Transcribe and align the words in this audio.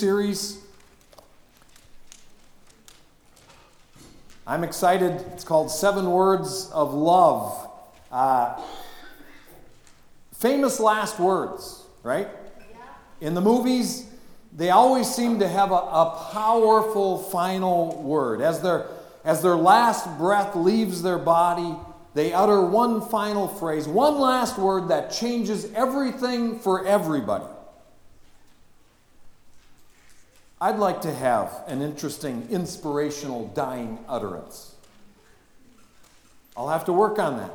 series. 0.00 0.58
I'm 4.46 4.64
excited. 4.64 5.22
It's 5.34 5.44
called 5.44 5.70
Seven 5.70 6.10
Words 6.10 6.70
of 6.72 6.94
Love. 6.94 7.68
Uh, 8.10 8.58
famous 10.32 10.80
last 10.80 11.20
words, 11.20 11.84
right? 12.02 12.28
In 13.20 13.34
the 13.34 13.42
movies, 13.42 14.06
they 14.56 14.70
always 14.70 15.06
seem 15.06 15.38
to 15.40 15.46
have 15.46 15.70
a, 15.70 15.74
a 15.74 16.30
powerful 16.32 17.18
final 17.18 18.02
word. 18.02 18.40
As 18.40 18.62
their, 18.62 18.86
as 19.22 19.42
their 19.42 19.54
last 19.54 20.16
breath 20.16 20.56
leaves 20.56 21.02
their 21.02 21.18
body, 21.18 21.76
they 22.14 22.32
utter 22.32 22.62
one 22.62 23.02
final 23.02 23.48
phrase, 23.48 23.86
one 23.86 24.18
last 24.18 24.58
word 24.58 24.88
that 24.88 25.12
changes 25.12 25.70
everything 25.74 26.58
for 26.58 26.86
everybody. 26.86 27.44
I'd 30.62 30.76
like 30.76 31.00
to 31.02 31.14
have 31.14 31.62
an 31.66 31.80
interesting, 31.80 32.46
inspirational 32.50 33.48
dying 33.48 33.98
utterance. 34.06 34.74
I'll 36.54 36.68
have 36.68 36.84
to 36.84 36.92
work 36.92 37.18
on 37.18 37.38
that. 37.38 37.50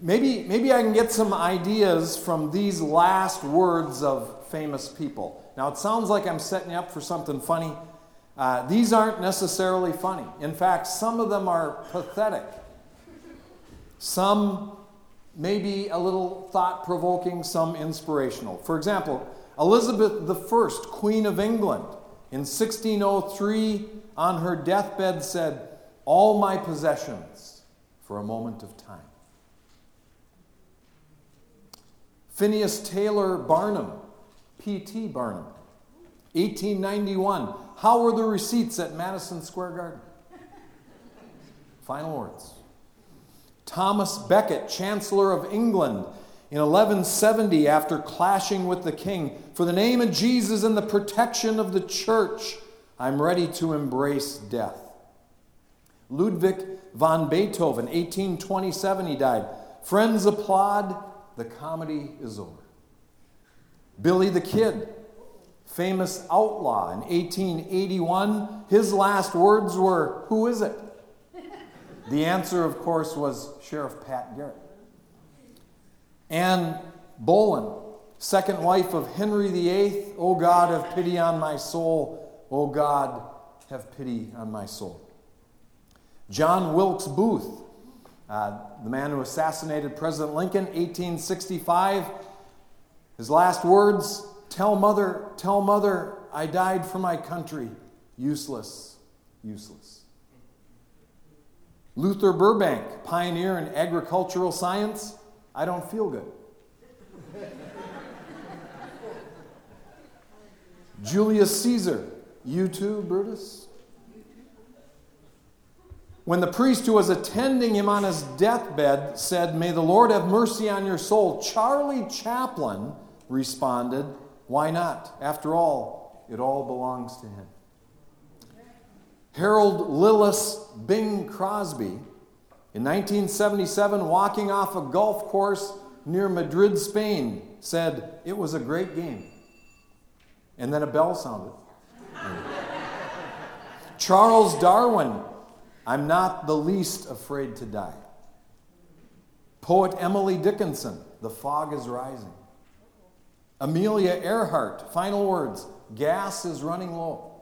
Maybe, 0.00 0.42
maybe 0.44 0.72
I 0.72 0.82
can 0.82 0.94
get 0.94 1.12
some 1.12 1.34
ideas 1.34 2.16
from 2.16 2.50
these 2.50 2.80
last 2.80 3.44
words 3.44 4.02
of 4.02 4.48
famous 4.48 4.88
people. 4.88 5.44
Now, 5.56 5.68
it 5.68 5.76
sounds 5.76 6.08
like 6.08 6.26
I'm 6.26 6.38
setting 6.38 6.70
you 6.70 6.78
up 6.78 6.90
for 6.90 7.02
something 7.02 7.40
funny. 7.40 7.72
Uh, 8.38 8.66
these 8.66 8.92
aren't 8.92 9.20
necessarily 9.20 9.92
funny. 9.92 10.26
In 10.40 10.54
fact, 10.54 10.86
some 10.86 11.20
of 11.20 11.28
them 11.28 11.46
are 11.46 11.84
pathetic. 11.92 12.44
Some 13.98 14.78
maybe 15.36 15.88
a 15.88 15.98
little 15.98 16.48
thought 16.52 16.84
provoking, 16.84 17.42
some 17.42 17.76
inspirational. 17.76 18.58
For 18.58 18.76
example, 18.76 19.28
Elizabeth 19.58 20.28
I, 20.28 20.68
Queen 20.86 21.26
of 21.26 21.38
England, 21.38 21.84
in 22.34 22.40
1603, 22.40 23.84
on 24.16 24.42
her 24.42 24.56
deathbed, 24.56 25.22
said, 25.22 25.68
All 26.04 26.40
my 26.40 26.56
possessions 26.56 27.62
for 28.02 28.18
a 28.18 28.24
moment 28.24 28.64
of 28.64 28.76
time. 28.76 29.06
Phineas 32.30 32.80
Taylor 32.90 33.38
Barnum, 33.38 33.92
P.T. 34.58 35.06
Barnum, 35.06 35.44
1891. 36.32 37.54
How 37.76 38.02
were 38.02 38.10
the 38.10 38.24
receipts 38.24 38.80
at 38.80 38.96
Madison 38.96 39.40
Square 39.40 39.70
Garden? 39.70 40.00
Final 41.82 42.18
words. 42.18 42.52
Thomas 43.64 44.18
Becket, 44.18 44.68
Chancellor 44.68 45.30
of 45.30 45.52
England, 45.52 46.04
in 46.54 46.60
1170, 46.60 47.66
after 47.66 47.98
clashing 47.98 48.68
with 48.68 48.84
the 48.84 48.92
king, 48.92 49.36
for 49.54 49.64
the 49.64 49.72
name 49.72 50.00
of 50.00 50.12
Jesus 50.12 50.62
and 50.62 50.76
the 50.76 50.82
protection 50.82 51.58
of 51.58 51.72
the 51.72 51.80
church, 51.80 52.54
I'm 52.96 53.20
ready 53.20 53.48
to 53.54 53.72
embrace 53.72 54.36
death. 54.36 54.78
Ludwig 56.08 56.64
van 56.94 57.28
Beethoven, 57.28 57.86
1827, 57.86 59.06
he 59.08 59.16
died. 59.16 59.46
Friends 59.82 60.26
applaud, 60.26 60.94
the 61.36 61.44
comedy 61.44 62.12
is 62.22 62.38
over. 62.38 62.62
Billy 64.00 64.30
the 64.30 64.40
Kid, 64.40 64.94
famous 65.66 66.24
outlaw 66.30 66.92
in 66.92 67.00
1881, 67.00 68.66
his 68.68 68.92
last 68.92 69.34
words 69.34 69.76
were, 69.76 70.22
Who 70.28 70.46
is 70.46 70.62
it? 70.62 70.78
The 72.12 72.24
answer, 72.24 72.62
of 72.62 72.78
course, 72.78 73.16
was 73.16 73.50
Sheriff 73.60 73.94
Pat 74.06 74.36
Garrett. 74.36 74.63
Anne 76.34 76.80
Boleyn, 77.20 77.80
second 78.18 78.60
wife 78.60 78.92
of 78.92 79.14
Henry 79.14 79.48
VIII, 79.48 80.14
O 80.18 80.34
God, 80.34 80.70
have 80.70 80.92
pity 80.94 81.16
on 81.16 81.38
my 81.38 81.56
soul. 81.56 82.44
O 82.50 82.66
God, 82.66 83.22
have 83.70 83.96
pity 83.96 84.32
on 84.36 84.50
my 84.50 84.66
soul. 84.66 85.08
John 86.28 86.74
Wilkes 86.74 87.06
Booth, 87.06 87.46
uh, 88.28 88.58
the 88.82 88.90
man 88.90 89.12
who 89.12 89.20
assassinated 89.20 89.96
President 89.96 90.34
Lincoln, 90.34 90.64
1865. 90.64 92.04
His 93.16 93.30
last 93.30 93.64
words 93.64 94.26
Tell 94.50 94.76
mother, 94.76 95.30
tell 95.36 95.60
mother, 95.60 96.16
I 96.32 96.46
died 96.46 96.86
for 96.86 97.00
my 97.00 97.16
country. 97.16 97.70
Useless, 98.16 98.96
useless. 99.42 100.02
Luther 101.96 102.32
Burbank, 102.32 103.02
pioneer 103.02 103.58
in 103.58 103.66
agricultural 103.74 104.52
science, 104.52 105.16
I 105.54 105.64
don't 105.64 105.88
feel 105.90 106.10
good. 106.10 106.30
Julius 111.02 111.62
Caesar, 111.62 112.08
you 112.44 112.66
too, 112.68 113.02
Brutus? 113.02 113.68
When 116.24 116.40
the 116.40 116.50
priest 116.50 116.86
who 116.86 116.94
was 116.94 117.10
attending 117.10 117.74
him 117.74 117.88
on 117.88 118.02
his 118.04 118.22
deathbed 118.22 119.18
said, 119.18 119.54
May 119.54 119.72
the 119.72 119.82
Lord 119.82 120.10
have 120.10 120.26
mercy 120.26 120.70
on 120.70 120.86
your 120.86 120.96
soul, 120.96 121.42
Charlie 121.42 122.06
Chaplin 122.08 122.92
responded, 123.28 124.06
Why 124.46 124.70
not? 124.70 125.14
After 125.20 125.54
all, 125.54 126.24
it 126.30 126.40
all 126.40 126.64
belongs 126.64 127.18
to 127.18 127.26
him. 127.26 127.46
Harold 129.32 129.90
Lillis 129.90 130.86
Bing 130.86 131.28
Crosby, 131.28 131.98
in 132.74 132.82
1977, 132.82 134.04
walking 134.04 134.50
off 134.50 134.74
a 134.74 134.80
golf 134.80 135.26
course 135.26 135.72
near 136.04 136.28
Madrid, 136.28 136.76
Spain, 136.76 137.56
said, 137.60 138.18
It 138.24 138.36
was 138.36 138.54
a 138.54 138.58
great 138.58 138.96
game. 138.96 139.30
And 140.58 140.74
then 140.74 140.82
a 140.82 140.86
bell 140.86 141.14
sounded. 141.14 141.52
Charles 143.96 144.58
Darwin, 144.60 145.20
I'm 145.86 146.08
not 146.08 146.48
the 146.48 146.56
least 146.56 147.08
afraid 147.08 147.54
to 147.56 147.64
die. 147.64 147.94
Poet 149.60 149.94
Emily 150.00 150.36
Dickinson, 150.36 150.98
The 151.22 151.30
fog 151.30 151.72
is 151.72 151.86
rising. 151.86 152.32
Amelia 153.60 154.20
Earhart, 154.22 154.92
final 154.92 155.26
words, 155.26 155.64
gas 155.94 156.44
is 156.44 156.62
running 156.62 156.92
low. 156.92 157.33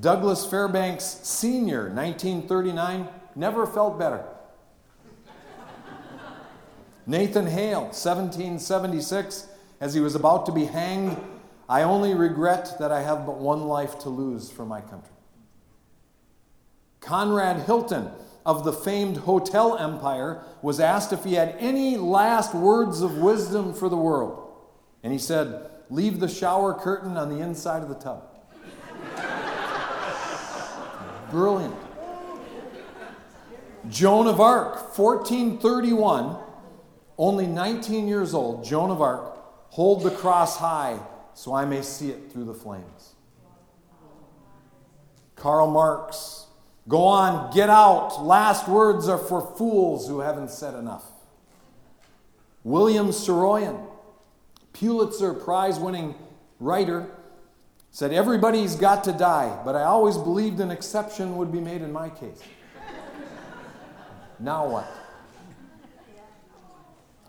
Douglas 0.00 0.44
Fairbanks 0.44 1.04
Sr., 1.04 1.88
1939, 1.90 3.08
never 3.36 3.66
felt 3.66 3.98
better. 3.98 4.24
Nathan 7.06 7.46
Hale, 7.46 7.82
1776, 7.82 9.46
as 9.80 9.94
he 9.94 10.00
was 10.00 10.14
about 10.14 10.46
to 10.46 10.52
be 10.52 10.64
hanged, 10.64 11.16
I 11.68 11.82
only 11.82 12.14
regret 12.14 12.76
that 12.78 12.90
I 12.92 13.02
have 13.02 13.26
but 13.26 13.38
one 13.38 13.64
life 13.64 13.98
to 14.00 14.08
lose 14.08 14.50
for 14.50 14.64
my 14.64 14.80
country. 14.80 15.14
Conrad 17.00 17.64
Hilton 17.66 18.10
of 18.46 18.64
the 18.64 18.72
famed 18.72 19.18
hotel 19.18 19.76
empire 19.76 20.42
was 20.62 20.80
asked 20.80 21.12
if 21.12 21.24
he 21.24 21.34
had 21.34 21.54
any 21.58 21.96
last 21.96 22.54
words 22.54 23.00
of 23.00 23.18
wisdom 23.18 23.74
for 23.74 23.88
the 23.88 23.96
world. 23.96 24.52
And 25.02 25.12
he 25.12 25.18
said, 25.18 25.70
Leave 25.90 26.18
the 26.18 26.28
shower 26.28 26.72
curtain 26.74 27.16
on 27.16 27.28
the 27.28 27.40
inside 27.40 27.82
of 27.82 27.88
the 27.88 27.94
tub. 27.94 28.33
Brilliant. 31.34 31.74
Joan 33.90 34.28
of 34.28 34.40
Arc, 34.40 34.96
1431, 34.96 36.36
only 37.18 37.48
19 37.48 38.06
years 38.06 38.34
old, 38.34 38.64
Joan 38.64 38.92
of 38.92 39.02
Arc, 39.02 39.36
hold 39.70 40.04
the 40.04 40.12
cross 40.12 40.58
high 40.58 40.96
so 41.34 41.52
I 41.52 41.64
may 41.64 41.82
see 41.82 42.10
it 42.10 42.30
through 42.30 42.44
the 42.44 42.54
flames. 42.54 43.16
Karl 45.34 45.68
Marx, 45.68 46.46
go 46.86 47.02
on, 47.02 47.52
get 47.52 47.68
out. 47.68 48.24
Last 48.24 48.68
words 48.68 49.08
are 49.08 49.18
for 49.18 49.40
fools 49.56 50.06
who 50.06 50.20
haven't 50.20 50.52
said 50.52 50.74
enough. 50.74 51.02
William 52.62 53.08
Saroyan, 53.08 53.84
Pulitzer 54.72 55.34
Prize 55.34 55.80
winning 55.80 56.14
writer, 56.60 57.10
said, 57.94 58.12
Everybody's 58.12 58.74
got 58.74 59.04
to 59.04 59.12
die, 59.12 59.56
but 59.64 59.76
I 59.76 59.84
always 59.84 60.18
believed 60.18 60.58
an 60.58 60.72
exception 60.72 61.36
would 61.36 61.52
be 61.52 61.60
made 61.60 61.80
in 61.80 61.92
my 61.92 62.10
case. 62.10 62.42
now 64.40 64.66
what? 64.66 64.92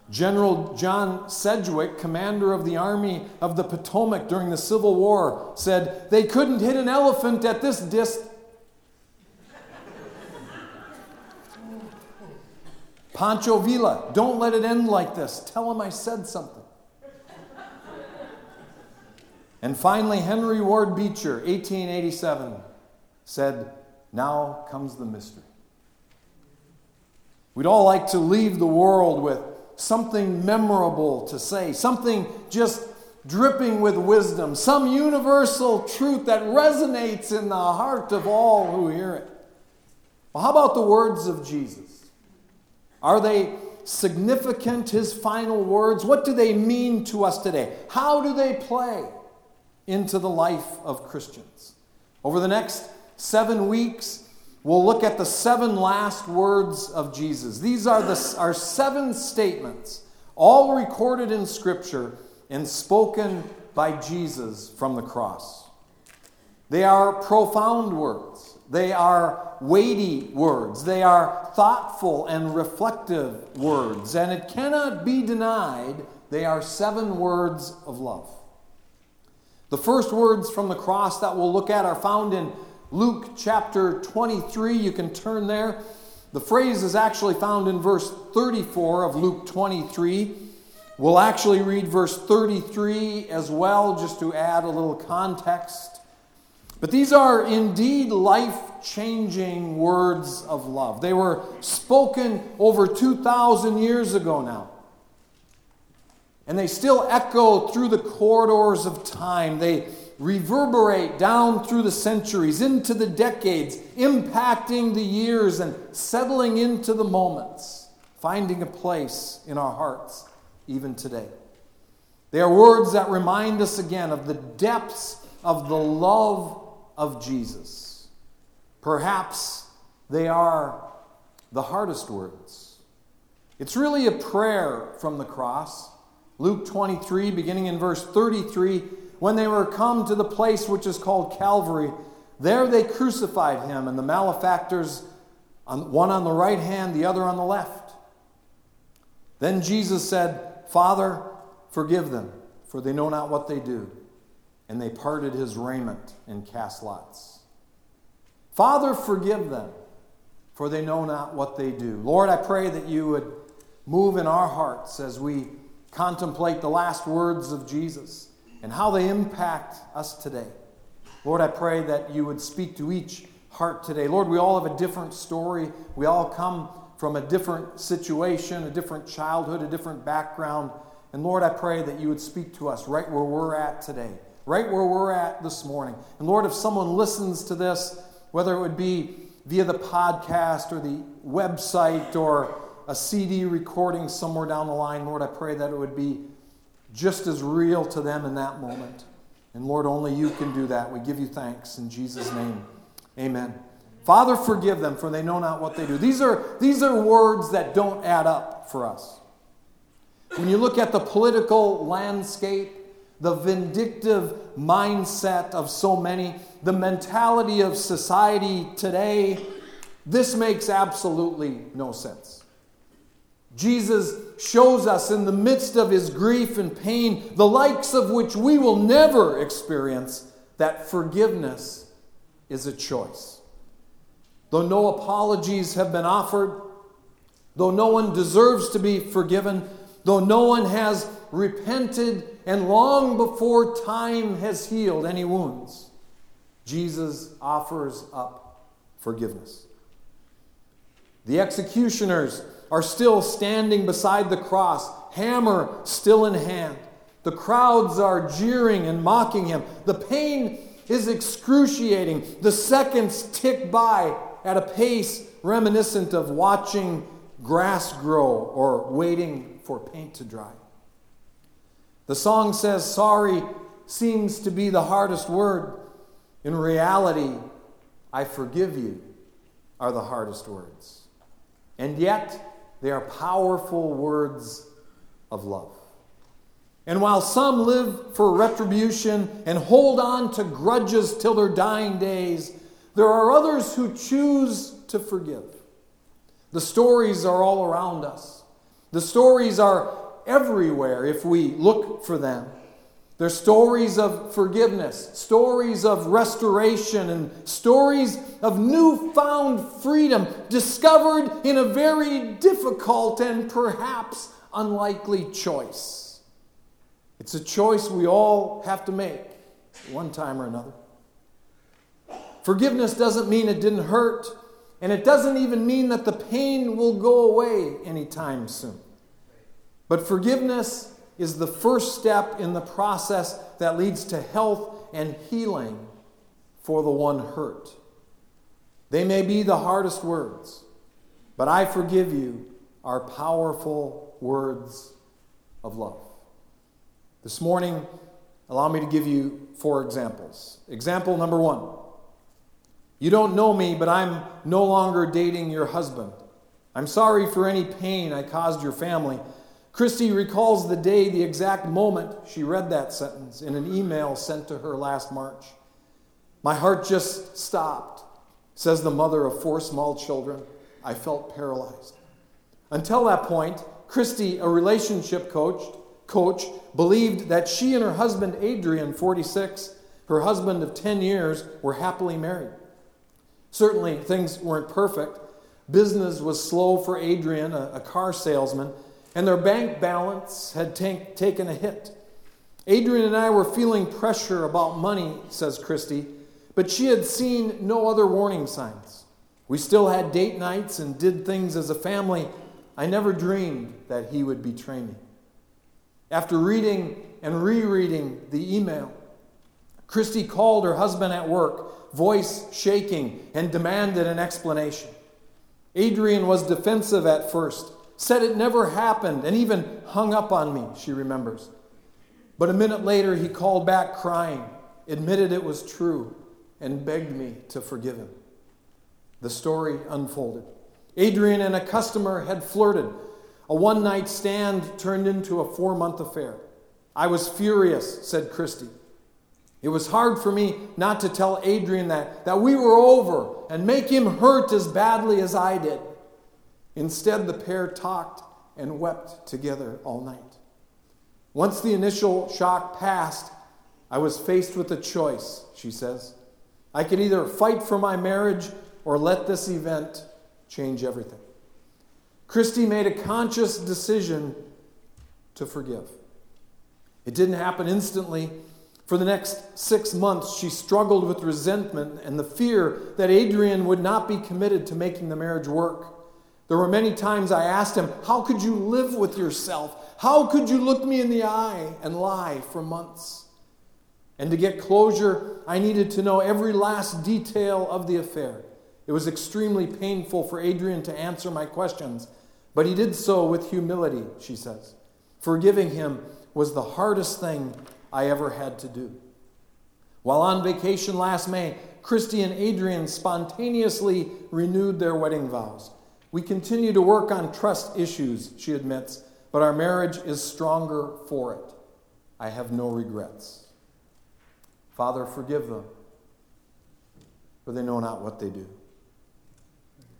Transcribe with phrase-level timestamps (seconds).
[0.09, 6.09] General John Sedgwick, commander of the Army of the Potomac during the Civil War, said,
[6.09, 8.27] They couldn't hit an elephant at this distance.
[13.13, 15.39] Pancho Villa, don't let it end like this.
[15.45, 16.64] Tell him I said something.
[19.65, 22.53] And finally, Henry Ward Beecher, 1887,
[23.23, 23.71] said,
[24.13, 25.41] Now comes the mystery.
[27.55, 29.39] We'd all like to leave the world with
[29.75, 32.87] something memorable to say, something just
[33.25, 39.15] dripping with wisdom, some universal truth that resonates in the heart of all who hear
[39.15, 39.27] it.
[40.31, 42.05] Well, how about the words of Jesus?
[43.01, 46.05] Are they significant, his final words?
[46.05, 47.75] What do they mean to us today?
[47.89, 49.05] How do they play
[49.87, 51.73] into the life of Christians?
[52.23, 54.27] Over the next seven weeks,
[54.63, 57.59] we'll look at the seven last words of Jesus.
[57.59, 60.03] These are the, our seven statements,
[60.35, 62.17] all recorded in Scripture
[62.49, 63.43] and spoken
[63.73, 65.69] by Jesus from the cross.
[66.69, 68.57] They are profound words.
[68.69, 70.83] They are weighty words.
[70.83, 74.15] They are thoughtful and reflective words.
[74.15, 75.95] And it cannot be denied
[76.31, 78.29] they are seven words of love.
[79.69, 82.51] The first words from the cross that we'll look at are found in
[82.91, 84.77] Luke chapter 23.
[84.77, 85.81] You can turn there.
[86.33, 90.35] The phrase is actually found in verse 34 of Luke 23.
[90.97, 95.99] We'll actually read verse 33 as well, just to add a little context.
[96.79, 101.01] But these are indeed life changing words of love.
[101.01, 104.69] They were spoken over 2,000 years ago now.
[106.47, 109.59] And they still echo through the corridors of time.
[109.59, 109.87] They
[110.19, 117.03] reverberate down through the centuries, into the decades, impacting the years and settling into the
[117.03, 117.87] moments,
[118.19, 120.25] finding a place in our hearts
[120.67, 121.27] even today.
[122.31, 126.61] They are words that remind us again of the depths of the love
[126.97, 128.07] of Jesus.
[128.81, 129.65] Perhaps
[130.09, 130.83] they are
[131.51, 132.77] the hardest words.
[133.57, 135.89] It's really a prayer from the cross.
[136.37, 138.79] Luke 23, beginning in verse 33,
[139.19, 141.91] when they were come to the place which is called Calvary,
[142.39, 145.03] there they crucified him and the malefactors,
[145.65, 147.93] one on the right hand, the other on the left.
[149.39, 151.23] Then Jesus said, Father,
[151.71, 152.31] forgive them,
[152.67, 153.89] for they know not what they do.
[154.67, 157.39] And they parted his raiment and cast lots.
[158.51, 159.69] Father, forgive them,
[160.53, 161.97] for they know not what they do.
[161.97, 163.31] Lord, I pray that you would
[163.85, 165.47] move in our hearts as we
[165.95, 168.29] contemplate the last words of Jesus
[168.61, 170.47] and how they impact us today.
[171.23, 174.07] Lord, I pray that you would speak to each heart today.
[174.07, 175.71] Lord, we all have a different story.
[175.95, 180.71] We all come from a different situation, a different childhood, a different background.
[181.13, 184.11] And Lord, I pray that you would speak to us right where we're at today,
[184.45, 185.95] right where we're at this morning.
[186.19, 188.01] And Lord, if someone listens to this,
[188.31, 189.15] whether it would be
[189.45, 195.21] via the podcast or the website or a CD recording somewhere down the line, Lord,
[195.21, 196.19] I pray that it would be
[196.93, 199.03] just as real to them in that moment.
[199.53, 200.91] And Lord, only you can do that.
[200.91, 202.63] We give you thanks in Jesus' name.
[203.17, 203.53] Amen.
[204.03, 205.97] Father, forgive them, for they know not what they do.
[205.97, 209.19] These are, these are words that don't add up for us.
[210.35, 212.71] When you look at the political landscape,
[213.19, 219.43] the vindictive mindset of so many, the mentality of society today,
[220.05, 222.44] this makes absolutely no sense.
[223.55, 228.35] Jesus shows us in the midst of his grief and pain, the likes of which
[228.35, 231.91] we will never experience, that forgiveness
[232.49, 233.39] is a choice.
[234.49, 236.61] Though no apologies have been offered,
[237.55, 239.67] though no one deserves to be forgiven,
[240.03, 245.89] though no one has repented and long before time has healed any wounds,
[246.65, 248.69] Jesus offers up
[248.99, 249.65] forgiveness.
[251.25, 256.77] The executioners are still standing beside the cross, hammer still in hand.
[257.23, 259.63] The crowds are jeering and mocking him.
[259.85, 262.23] The pain is excruciating.
[262.41, 267.07] The seconds tick by at a pace reminiscent of watching
[267.41, 270.51] grass grow or waiting for paint to dry.
[272.07, 273.41] The song says, Sorry
[273.87, 275.79] seems to be the hardest word.
[276.43, 277.33] In reality,
[278.13, 279.01] I forgive you
[279.79, 281.01] are the hardest words.
[281.77, 282.54] And yet,
[282.85, 284.67] they are powerful words
[285.31, 285.75] of love.
[286.85, 292.51] And while some live for retribution and hold on to grudges till their dying days,
[292.93, 295.45] there are others who choose to forgive.
[296.51, 298.43] The stories are all around us.
[298.91, 302.45] The stories are everywhere if we look for them.
[303.17, 311.63] They're stories of forgiveness, stories of restoration, and stories of newfound freedom discovered in a
[311.63, 316.19] very difficult and perhaps unlikely choice.
[317.19, 319.21] It's a choice we all have to make
[319.91, 320.73] one time or another.
[322.43, 324.27] Forgiveness doesn't mean it didn't hurt,
[324.81, 328.77] and it doesn't even mean that the pain will go away anytime soon.
[329.87, 335.87] But forgiveness is the first step in the process that leads to health and healing
[336.61, 337.69] for the one hurt.
[338.89, 340.63] They may be the hardest words,
[341.37, 342.53] but I forgive you
[342.83, 344.93] are powerful words
[345.63, 346.01] of love.
[347.23, 347.85] This morning,
[348.49, 350.59] allow me to give you four examples.
[350.69, 351.67] Example number one
[352.99, 356.13] You don't know me, but I'm no longer dating your husband.
[356.75, 359.19] I'm sorry for any pain I caused your family.
[359.75, 364.47] Christy recalls the day, the exact moment she read that sentence in an email sent
[364.47, 365.47] to her last March.
[366.43, 368.01] My heart just stopped,
[368.57, 370.43] says the mother of four small children.
[370.81, 371.93] I felt paralyzed.
[372.71, 375.61] Until that point, Christy, a relationship coach,
[376.07, 379.75] coach, believed that she and her husband Adrian, 46,
[380.07, 382.53] her husband of 10 years, were happily married.
[383.51, 385.19] Certainly, things weren't perfect.
[385.69, 388.71] Business was slow for Adrian, a, a car salesman,
[389.15, 391.91] and their bank balance had tank, taken a hit.
[392.67, 396.05] Adrian and I were feeling pressure about money, says Christy,
[396.53, 399.05] but she had seen no other warning signs.
[399.47, 402.27] We still had date nights and did things as a family.
[402.75, 404.95] I never dreamed that he would betray me.
[406.11, 408.91] After reading and rereading the email,
[409.87, 414.89] Christy called her husband at work, voice shaking, and demanded an explanation.
[415.75, 420.67] Adrian was defensive at first, said it never happened, and even hung up on me,
[420.77, 421.49] she remembers.
[422.37, 424.43] But a minute later, he called back crying,
[424.87, 426.15] admitted it was true,
[426.59, 428.09] and begged me to forgive him.
[429.21, 430.43] The story unfolded.
[430.97, 432.93] Adrian and a customer had flirted.
[433.49, 436.37] A one night stand turned into a four month affair.
[436.95, 438.67] I was furious, said Christy.
[439.61, 443.65] It was hard for me not to tell Adrian that, that we were over and
[443.65, 445.79] make him hurt as badly as I did.
[446.75, 448.23] Instead, the pair talked
[448.57, 450.37] and wept together all night.
[451.33, 453.31] Once the initial shock passed,
[453.91, 456.15] I was faced with a choice, she says.
[456.73, 458.49] I could either fight for my marriage
[458.83, 460.03] or let this event
[460.49, 461.19] change everything.
[462.27, 464.35] Christy made a conscious decision
[465.35, 465.89] to forgive.
[467.05, 468.29] It didn't happen instantly.
[468.87, 473.79] For the next six months, she struggled with resentment and the fear that Adrian would
[473.79, 475.94] not be committed to making the marriage work.
[476.47, 479.95] There were many times I asked him, How could you live with yourself?
[479.97, 483.25] How could you look me in the eye and lie for months?
[484.19, 488.43] And to get closure, I needed to know every last detail of the affair.
[488.87, 492.07] It was extremely painful for Adrian to answer my questions,
[492.53, 494.75] but he did so with humility, she says.
[495.19, 497.55] Forgiving him was the hardest thing
[497.91, 498.95] I ever had to do.
[500.03, 505.71] While on vacation last May, Christy and Adrian spontaneously renewed their wedding vows.
[506.11, 511.33] We continue to work on trust issues, she admits, but our marriage is stronger for
[511.33, 511.53] it.
[512.19, 513.45] I have no regrets.
[514.75, 515.65] Father, forgive them,
[517.43, 518.47] for they know not what they do.